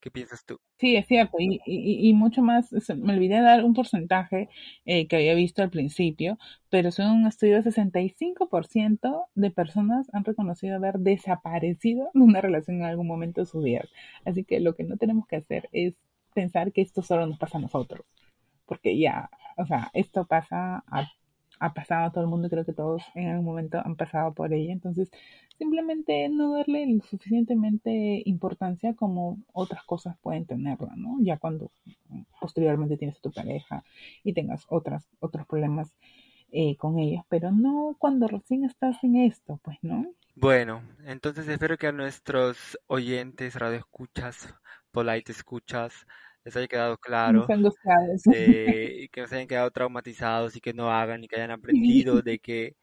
¿Qué 0.03 0.11
piensas 0.11 0.43
tú? 0.45 0.59
Sí, 0.79 0.97
es 0.97 1.07
cierto, 1.07 1.37
y, 1.39 1.61
y, 1.65 2.13
mucho 2.13 2.41
más, 2.41 2.73
me 2.97 3.13
olvidé 3.13 3.39
dar 3.39 3.63
un 3.63 3.73
porcentaje 3.73 4.49
eh, 4.83 5.07
que 5.07 5.15
había 5.15 5.33
visto 5.33 5.63
al 5.63 5.69
principio, 5.69 6.37
pero 6.69 6.91
son 6.91 7.09
un 7.11 7.25
estudio 7.25 7.55
de 7.55 7.71
65% 7.71 9.27
de 9.33 9.51
personas 9.51 10.13
han 10.13 10.25
reconocido 10.25 10.75
haber 10.75 10.99
desaparecido 10.99 12.09
de 12.13 12.19
una 12.19 12.41
relación 12.41 12.79
en 12.79 12.83
algún 12.83 13.07
momento 13.07 13.39
de 13.39 13.47
su 13.47 13.61
vida. 13.61 13.85
Así 14.25 14.43
que 14.43 14.59
lo 14.59 14.75
que 14.75 14.83
no 14.83 14.97
tenemos 14.97 15.25
que 15.25 15.37
hacer 15.37 15.69
es 15.71 15.95
pensar 16.33 16.73
que 16.73 16.81
esto 16.81 17.01
solo 17.01 17.25
nos 17.25 17.39
pasa 17.39 17.57
a 17.57 17.61
nosotros, 17.61 18.05
porque 18.65 18.97
ya, 18.97 19.29
o 19.55 19.65
sea, 19.65 19.89
esto 19.93 20.25
pasa 20.25 20.83
ha 21.59 21.73
pasado 21.73 22.05
a 22.07 22.11
todo 22.11 22.23
el 22.25 22.29
mundo, 22.29 22.49
creo 22.49 22.65
que 22.65 22.73
todos 22.73 23.03
en 23.15 23.29
algún 23.29 23.45
momento 23.45 23.81
han 23.83 23.95
pasado 23.95 24.33
por 24.33 24.53
ella, 24.53 24.73
entonces 24.73 25.09
simplemente 25.63 26.27
no 26.27 26.53
darle 26.57 26.85
suficientemente 27.09 28.21
importancia 28.25 28.93
como 28.95 29.37
otras 29.53 29.83
cosas 29.85 30.17
pueden 30.21 30.45
tenerla, 30.45 30.93
¿no? 30.97 31.17
Ya 31.21 31.37
cuando 31.37 31.71
posteriormente 32.41 32.97
tienes 32.97 33.17
a 33.17 33.21
tu 33.21 33.31
pareja 33.31 33.83
y 34.23 34.33
tengas 34.33 34.65
otras, 34.67 35.07
otros 35.19 35.47
problemas 35.47 35.95
eh, 36.51 36.75
con 36.75 36.99
ellos, 36.99 37.23
pero 37.29 37.51
no 37.51 37.95
cuando 37.97 38.27
recién 38.27 38.65
estás 38.65 39.01
en 39.03 39.15
esto, 39.15 39.59
pues, 39.63 39.77
¿no? 39.81 40.05
Bueno, 40.35 40.83
entonces 41.05 41.47
espero 41.47 41.77
que 41.77 41.87
a 41.87 41.91
nuestros 41.93 42.77
oyentes, 42.87 43.55
radio 43.55 43.77
escuchas, 43.77 44.53
polite 44.91 45.31
escuchas, 45.31 45.93
les 46.43 46.57
haya 46.57 46.67
quedado 46.67 46.97
claro, 46.97 47.47
eh, 48.33 49.07
que 49.11 49.21
no 49.21 49.27
se 49.27 49.35
hayan 49.35 49.47
quedado 49.47 49.71
traumatizados 49.71 50.57
y 50.57 50.59
que 50.59 50.73
no 50.73 50.91
hagan 50.91 51.23
y 51.23 51.29
que 51.29 51.37
hayan 51.37 51.51
aprendido 52.05 52.21
de 52.21 52.39
que 52.39 52.75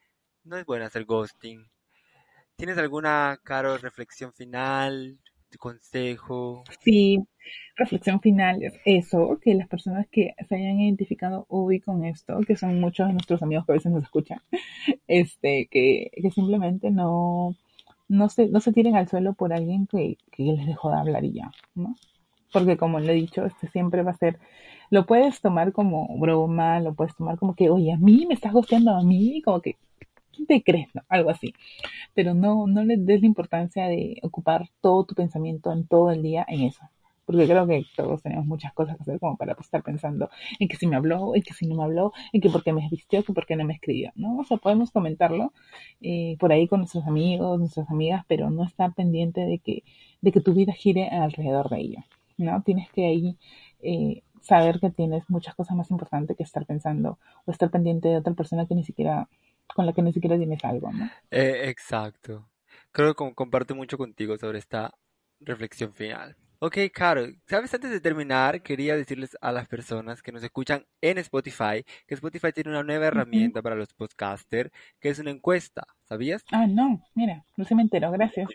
no 0.44 0.56
es 0.56 0.64
bueno 0.64 0.86
hacer 0.86 1.04
ghosting. 1.04 1.68
¿Tienes 2.60 2.76
alguna, 2.76 3.40
Caro, 3.42 3.78
reflexión 3.78 4.34
final, 4.34 5.16
consejo? 5.58 6.62
Sí, 6.84 7.18
reflexión 7.74 8.20
final 8.20 8.62
es 8.62 8.78
eso, 8.84 9.38
que 9.40 9.54
las 9.54 9.66
personas 9.66 10.06
que 10.10 10.34
se 10.46 10.56
hayan 10.56 10.78
identificado 10.78 11.46
hoy 11.48 11.80
con 11.80 12.04
esto, 12.04 12.38
que 12.46 12.56
son 12.56 12.78
muchos 12.78 13.06
de 13.06 13.14
nuestros 13.14 13.42
amigos 13.42 13.64
que 13.64 13.72
a 13.72 13.76
veces 13.76 13.90
nos 13.90 14.02
escuchan, 14.02 14.42
este, 15.08 15.68
que, 15.70 16.10
que 16.14 16.30
simplemente 16.30 16.90
no, 16.90 17.56
no 18.08 18.28
se, 18.28 18.48
no 18.48 18.60
se 18.60 18.74
tiren 18.74 18.94
al 18.94 19.08
suelo 19.08 19.32
por 19.32 19.54
alguien 19.54 19.86
que, 19.86 20.18
que 20.30 20.42
les 20.42 20.66
dejó 20.66 20.90
de 20.90 20.98
hablar 20.98 21.24
y 21.24 21.32
ya, 21.32 21.50
¿no? 21.74 21.96
porque 22.52 22.76
como 22.76 23.00
le 23.00 23.12
he 23.12 23.16
dicho, 23.16 23.44
este 23.44 23.68
siempre 23.68 24.02
va 24.02 24.12
a 24.12 24.16
ser, 24.16 24.38
lo 24.90 25.06
puedes 25.06 25.40
tomar 25.40 25.72
como 25.72 26.08
broma, 26.18 26.80
lo 26.80 26.94
puedes 26.94 27.14
tomar 27.16 27.38
como 27.38 27.54
que, 27.54 27.70
oye, 27.70 27.92
a 27.92 27.96
mí 27.96 28.26
me 28.26 28.34
estás 28.34 28.52
gosteando 28.52 28.92
a 28.92 29.02
mí, 29.02 29.42
como 29.42 29.60
que, 29.60 29.74
¿quién 29.74 29.89
te 30.46 30.62
crees? 30.62 30.88
Algo 31.08 31.30
así. 31.30 31.54
Pero 32.14 32.34
no, 32.34 32.66
no 32.66 32.84
le 32.84 32.96
des 32.96 33.20
la 33.20 33.26
importancia 33.26 33.86
de 33.86 34.18
ocupar 34.22 34.68
todo 34.80 35.04
tu 35.04 35.14
pensamiento 35.14 35.72
en 35.72 35.86
todo 35.86 36.10
el 36.10 36.22
día 36.22 36.44
en 36.48 36.62
eso. 36.62 36.82
Porque 37.24 37.46
creo 37.46 37.66
que 37.66 37.84
todos 37.96 38.22
tenemos 38.22 38.44
muchas 38.46 38.72
cosas 38.72 38.96
que 38.96 39.02
hacer 39.02 39.20
como 39.20 39.36
para 39.36 39.52
estar 39.52 39.84
pensando 39.84 40.30
en 40.58 40.66
que 40.66 40.76
si 40.76 40.88
me 40.88 40.96
habló, 40.96 41.36
en 41.36 41.42
que 41.42 41.54
si 41.54 41.64
no 41.66 41.76
me 41.76 41.84
habló, 41.84 42.12
en 42.32 42.40
que 42.40 42.50
por 42.50 42.64
qué 42.64 42.72
me 42.72 42.88
vistió, 42.90 43.22
que 43.22 43.32
por 43.32 43.46
qué 43.46 43.54
no 43.54 43.64
me 43.64 43.74
escribió, 43.74 44.10
¿no? 44.16 44.38
O 44.38 44.44
sea, 44.44 44.56
podemos 44.56 44.90
comentarlo 44.90 45.52
eh, 46.00 46.36
por 46.40 46.50
ahí 46.50 46.66
con 46.66 46.80
nuestros 46.80 47.06
amigos, 47.06 47.58
nuestras 47.60 47.88
amigas, 47.88 48.24
pero 48.26 48.50
no 48.50 48.64
estar 48.64 48.92
pendiente 48.94 49.42
de 49.42 49.58
que, 49.58 49.84
de 50.20 50.32
que 50.32 50.40
tu 50.40 50.54
vida 50.54 50.72
gire 50.72 51.08
alrededor 51.08 51.68
de 51.68 51.78
ello. 51.78 51.98
¿no? 52.36 52.62
Tienes 52.62 52.90
que 52.90 53.06
ahí 53.06 53.36
eh, 53.82 54.22
saber 54.40 54.80
que 54.80 54.90
tienes 54.90 55.28
muchas 55.28 55.54
cosas 55.54 55.76
más 55.76 55.90
importantes 55.90 56.36
que 56.36 56.42
estar 56.42 56.66
pensando 56.66 57.18
o 57.44 57.50
estar 57.50 57.70
pendiente 57.70 58.08
de 58.08 58.16
otra 58.16 58.34
persona 58.34 58.66
que 58.66 58.74
ni 58.74 58.84
siquiera, 58.84 59.28
con 59.74 59.86
la 59.86 59.92
que 59.92 60.02
ni 60.02 60.12
siquiera 60.12 60.36
tienes 60.36 60.64
algo, 60.64 60.92
¿no? 60.92 61.10
Eh, 61.30 61.68
exacto. 61.68 62.48
Creo 62.92 63.14
que 63.14 63.34
comparto 63.34 63.74
mucho 63.74 63.98
contigo 63.98 64.36
sobre 64.36 64.58
esta 64.58 64.94
reflexión 65.40 65.92
final. 65.92 66.36
Ok, 66.62 66.76
Caro, 66.92 67.22
sabes, 67.46 67.72
antes 67.72 67.90
de 67.90 68.00
terminar, 68.00 68.62
quería 68.62 68.94
decirles 68.94 69.34
a 69.40 69.50
las 69.50 69.66
personas 69.66 70.20
que 70.20 70.30
nos 70.30 70.42
escuchan 70.42 70.84
en 71.00 71.16
Spotify 71.16 71.82
que 72.06 72.14
Spotify 72.14 72.52
tiene 72.52 72.68
una 72.68 72.82
nueva 72.82 73.06
herramienta 73.06 73.62
para 73.62 73.76
los 73.76 73.94
podcasters, 73.94 74.70
que 75.00 75.08
es 75.08 75.18
una 75.18 75.30
encuesta, 75.30 75.84
¿sabías? 76.04 76.44
Ah, 76.52 76.66
no, 76.66 77.02
mira, 77.14 77.46
no 77.56 77.64
se 77.64 77.74
me 77.74 77.80
enteró, 77.80 78.10
gracias. 78.10 78.46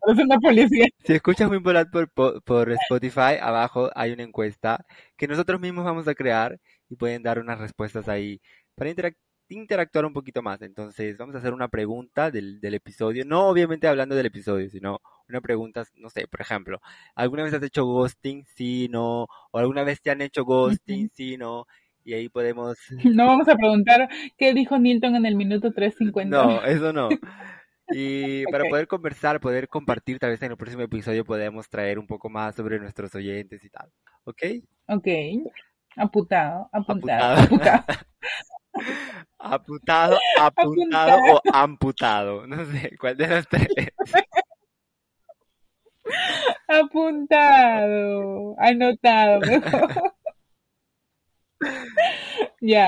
Parece 0.00 0.24
una 0.24 0.38
policía. 0.38 0.88
Si 1.04 1.14
escuchas 1.14 1.48
muy 1.48 1.60
por, 1.60 2.10
por, 2.12 2.42
por 2.42 2.72
Spotify, 2.72 3.38
abajo 3.40 3.90
hay 3.94 4.12
una 4.12 4.24
encuesta 4.24 4.84
que 5.16 5.26
nosotros 5.26 5.58
mismos 5.58 5.86
vamos 5.86 6.06
a 6.08 6.14
crear 6.14 6.58
y 6.90 6.96
pueden 6.96 7.22
dar 7.22 7.38
unas 7.38 7.58
respuestas 7.58 8.08
ahí 8.08 8.42
para 8.74 8.90
interactuar 8.90 9.25
interactuar 9.48 10.04
un 10.04 10.12
poquito 10.12 10.42
más. 10.42 10.62
Entonces, 10.62 11.16
vamos 11.16 11.34
a 11.34 11.38
hacer 11.38 11.52
una 11.52 11.68
pregunta 11.68 12.30
del, 12.30 12.60
del, 12.60 12.74
episodio, 12.74 13.24
no 13.24 13.48
obviamente 13.48 13.86
hablando 13.86 14.14
del 14.14 14.26
episodio, 14.26 14.68
sino 14.68 15.00
una 15.28 15.40
pregunta, 15.40 15.84
no 15.96 16.10
sé, 16.10 16.26
por 16.28 16.40
ejemplo, 16.40 16.80
¿alguna 17.14 17.42
vez 17.42 17.54
has 17.54 17.62
hecho 17.62 17.84
ghosting? 17.84 18.44
Sí, 18.54 18.88
no, 18.90 19.26
o 19.50 19.58
alguna 19.58 19.84
vez 19.84 20.00
te 20.00 20.10
han 20.10 20.22
hecho 20.22 20.44
ghosting? 20.44 21.10
Sí, 21.12 21.36
no, 21.36 21.66
y 22.04 22.14
ahí 22.14 22.28
podemos... 22.28 22.78
No 23.16 23.26
vamos 23.26 23.48
a 23.48 23.56
preguntar 23.56 24.08
qué 24.36 24.54
dijo 24.54 24.78
Nilton 24.78 25.16
en 25.16 25.26
el 25.26 25.34
minuto 25.34 25.72
3.50. 25.72 26.26
No, 26.26 26.64
eso 26.64 26.92
no. 26.92 27.08
Y 27.88 28.44
para 28.46 28.64
poder 28.68 28.88
conversar, 28.88 29.38
poder 29.38 29.68
compartir, 29.68 30.18
tal 30.18 30.30
vez 30.30 30.42
en 30.42 30.50
el 30.50 30.56
próximo 30.56 30.82
episodio 30.82 31.24
podemos 31.24 31.68
traer 31.68 32.00
un 32.00 32.06
poco 32.08 32.28
más 32.28 32.56
sobre 32.56 32.80
nuestros 32.80 33.14
oyentes 33.14 33.62
y 33.64 33.70
tal. 33.70 33.88
¿Ok? 34.24 34.42
Ok. 34.88 35.06
Apuntado, 35.96 36.68
apuntado. 36.72 37.46
Aputado, 39.38 40.18
apuntado 40.38 41.18
o 41.34 41.40
amputado. 41.52 42.46
No 42.46 42.64
sé, 42.66 42.96
¿cuál 42.98 43.16
de 43.16 43.28
los 43.28 43.48
tres? 43.48 43.68
Apuntado, 46.68 48.54
anotado, 48.58 49.40
mejor. 49.40 50.14
ya, 52.60 52.86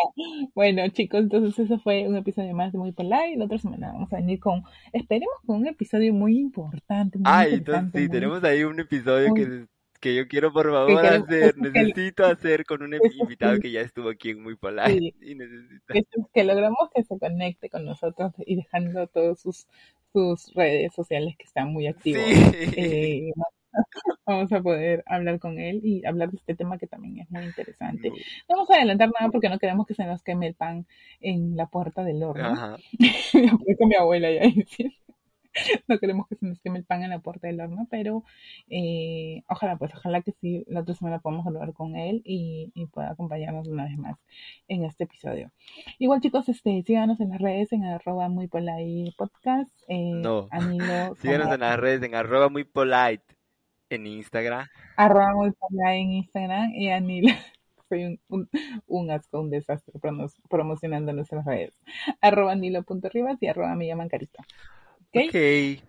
bueno 0.54 0.86
chicos, 0.88 1.20
entonces 1.20 1.58
eso 1.58 1.78
fue 1.78 2.06
un 2.06 2.16
episodio 2.16 2.54
más 2.54 2.72
de 2.72 2.78
Muy 2.78 2.92
Polite. 2.92 3.36
La 3.36 3.44
otra 3.46 3.58
semana 3.58 3.92
vamos 3.92 4.12
a 4.12 4.16
venir 4.16 4.40
con, 4.40 4.62
esperemos 4.92 5.34
con 5.46 5.56
un 5.58 5.66
episodio 5.66 6.12
muy 6.12 6.38
importante. 6.38 7.18
Muy 7.18 7.26
Ay, 7.26 7.54
entonces 7.54 8.02
sí, 8.02 8.08
tenemos 8.08 8.42
ahí 8.44 8.64
un 8.64 8.78
episodio 8.80 9.34
que 9.34 9.66
que 10.00 10.14
yo 10.14 10.28
quiero 10.28 10.52
por 10.52 10.70
favor 10.70 11.04
hacer, 11.04 11.56
necesito 11.58 12.24
hacer 12.24 12.64
con 12.64 12.82
un 12.82 12.94
invitado 13.20 13.58
que 13.58 13.70
ya 13.70 13.80
estuvo 13.80 14.10
aquí 14.10 14.30
en 14.30 14.42
Muy 14.42 14.56
Polite. 14.56 15.14
Y 15.20 15.36
que, 16.32 16.44
logramos 16.44 16.90
que 16.94 17.02
se 17.02 17.18
conecte 17.18 17.68
con 17.68 17.84
nosotros 17.84 18.32
y 18.38 18.56
dejando 18.56 19.06
todas 19.06 19.40
sus, 19.40 19.66
sus 20.12 20.52
redes 20.54 20.92
sociales 20.94 21.36
que 21.36 21.44
están 21.44 21.72
muy 21.72 21.86
activos. 21.86 22.22
Eh, 22.76 23.32
vamos 24.26 24.52
a 24.52 24.60
poder 24.60 25.02
hablar 25.06 25.38
con 25.38 25.58
él 25.58 25.80
y 25.84 26.04
hablar 26.04 26.30
de 26.30 26.36
este 26.38 26.54
tema 26.54 26.78
que 26.78 26.86
también 26.86 27.18
es 27.20 27.30
muy 27.30 27.44
interesante. 27.44 28.08
No, 28.08 28.56
vamos 28.56 28.70
a 28.70 28.74
adelantar 28.76 29.10
nada 29.18 29.30
porque 29.30 29.48
no 29.48 29.58
queremos 29.58 29.86
que 29.86 29.94
se 29.94 30.04
nos 30.04 30.22
queme 30.22 30.48
el 30.48 30.54
pan 30.54 30.86
en 31.20 31.56
la 31.56 31.66
puerta 31.66 32.02
del 32.02 32.22
horno. 32.22 32.48
Ajá. 32.48 32.76
con 33.78 33.88
mi 33.88 33.94
abuela 33.94 34.30
ya 34.30 34.42
diciendo. 34.42 34.94
no 35.88 35.98
queremos 35.98 36.26
que 36.28 36.36
se 36.36 36.46
nos 36.46 36.60
queme 36.60 36.78
el 36.78 36.84
pan 36.84 37.02
en 37.02 37.10
la 37.10 37.18
puerta 37.20 37.46
del 37.46 37.60
horno, 37.60 37.86
pero 37.90 38.24
eh, 38.68 39.42
ojalá, 39.48 39.76
pues 39.76 39.94
ojalá 39.94 40.22
que 40.22 40.32
sí, 40.32 40.64
la 40.68 40.80
otra 40.80 40.94
semana 40.94 41.18
podamos 41.18 41.46
hablar 41.46 41.72
con 41.72 41.96
él 41.96 42.22
y, 42.24 42.72
pueda 42.92 43.10
acompañarnos 43.10 43.68
una 43.68 43.84
vez 43.84 43.98
más 43.98 44.16
en 44.68 44.84
este 44.84 45.04
episodio. 45.04 45.50
Igual 45.98 46.20
chicos, 46.20 46.48
este, 46.48 46.82
síganos 46.82 47.20
en 47.20 47.30
las 47.30 47.40
redes 47.40 47.72
en 47.72 47.84
arroba 47.84 48.28
muy 48.28 48.48
polite 48.48 49.12
podcast. 49.16 49.70
Eh, 49.88 50.12
no, 50.14 50.48
síganos 51.20 51.52
en 51.52 51.60
las 51.60 51.78
redes 51.78 52.02
en 52.02 52.14
arroba 52.14 52.48
muy 52.48 52.64
polite 52.64 53.24
en 53.90 54.06
Instagram. 54.06 54.66
Arroba 54.96 55.34
muy 55.34 55.52
polite 55.52 55.96
en 55.96 56.12
Instagram 56.12 56.70
y 56.72 56.90
Anilo 56.90 57.34
soy 57.88 58.20
un, 58.28 58.48
un, 58.86 59.10
asco, 59.10 59.40
un 59.40 59.50
desastre 59.50 59.94
promocionando 60.48 61.12
nuestras 61.12 61.44
redes. 61.44 61.74
Arroba 62.20 62.54
nilo.ribas 62.54 63.42
y 63.42 63.46
arroba 63.46 63.74
me 63.74 63.86
llaman 63.86 64.08
carita. 64.08 64.44
¿Okay? 65.10 65.28
ok. 65.28 65.84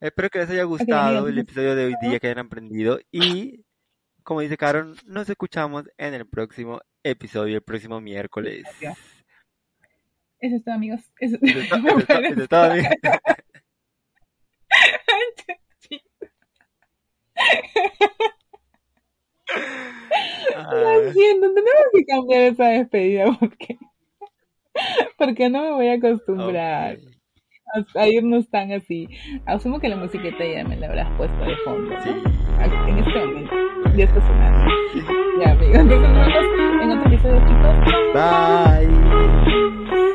Espero 0.00 0.30
que 0.30 0.38
les 0.38 0.50
haya 0.50 0.64
gustado 0.64 1.28
el 1.28 1.38
episodio 1.38 1.76
de 1.76 1.84
hoy 1.86 1.94
día, 2.00 2.18
que 2.18 2.28
hayan 2.28 2.46
aprendido. 2.46 2.98
Y, 3.12 3.66
como 4.22 4.40
dice 4.40 4.56
Karen, 4.56 4.94
nos 5.04 5.28
escuchamos 5.28 5.84
en 5.98 6.14
el 6.14 6.26
próximo 6.26 6.80
episodio, 7.02 7.56
el 7.56 7.62
próximo 7.62 8.00
miércoles. 8.00 8.64
Eso 10.38 10.56
es 10.56 10.64
todo, 10.64 10.74
amigos. 10.74 11.02
Eso, 11.18 11.36
es 11.42 11.68
todo, 12.48 12.62
amigos. 12.62 12.94
Lo 20.72 21.12
siento, 21.12 21.54
tenemos 21.54 21.84
que 21.92 22.04
cambiar 22.06 22.40
esa 22.42 22.68
despedida 22.68 23.36
porque, 23.38 23.78
porque 25.18 25.50
no 25.50 25.62
me 25.62 25.70
voy 25.72 25.88
a 25.88 25.94
acostumbrar 25.94 26.98
a 27.94 28.08
irnos 28.08 28.48
tan 28.48 28.72
así. 28.72 29.08
Asumo 29.46 29.80
que 29.80 29.88
la 29.88 29.96
musiqueta 29.96 30.44
ya 30.44 30.64
me 30.64 30.76
la 30.76 30.88
habrás 30.88 31.08
puesto 31.16 31.44
de 31.44 31.56
fondo, 31.64 31.90
¿no? 31.90 31.98
En 32.88 32.98
este 32.98 33.26
momento. 33.26 33.54
Ya 33.96 34.04
está 34.04 34.20
sonando. 34.20 34.70
Ya, 35.40 35.52
amigos. 35.52 35.76
Entonces 35.78 36.10
nos 36.10 36.26
vemos 36.26 36.82
en 36.82 36.90
otro 36.90 37.12
episodio, 37.12 37.38
chicos. 37.46 37.76
Bye. 38.14 40.09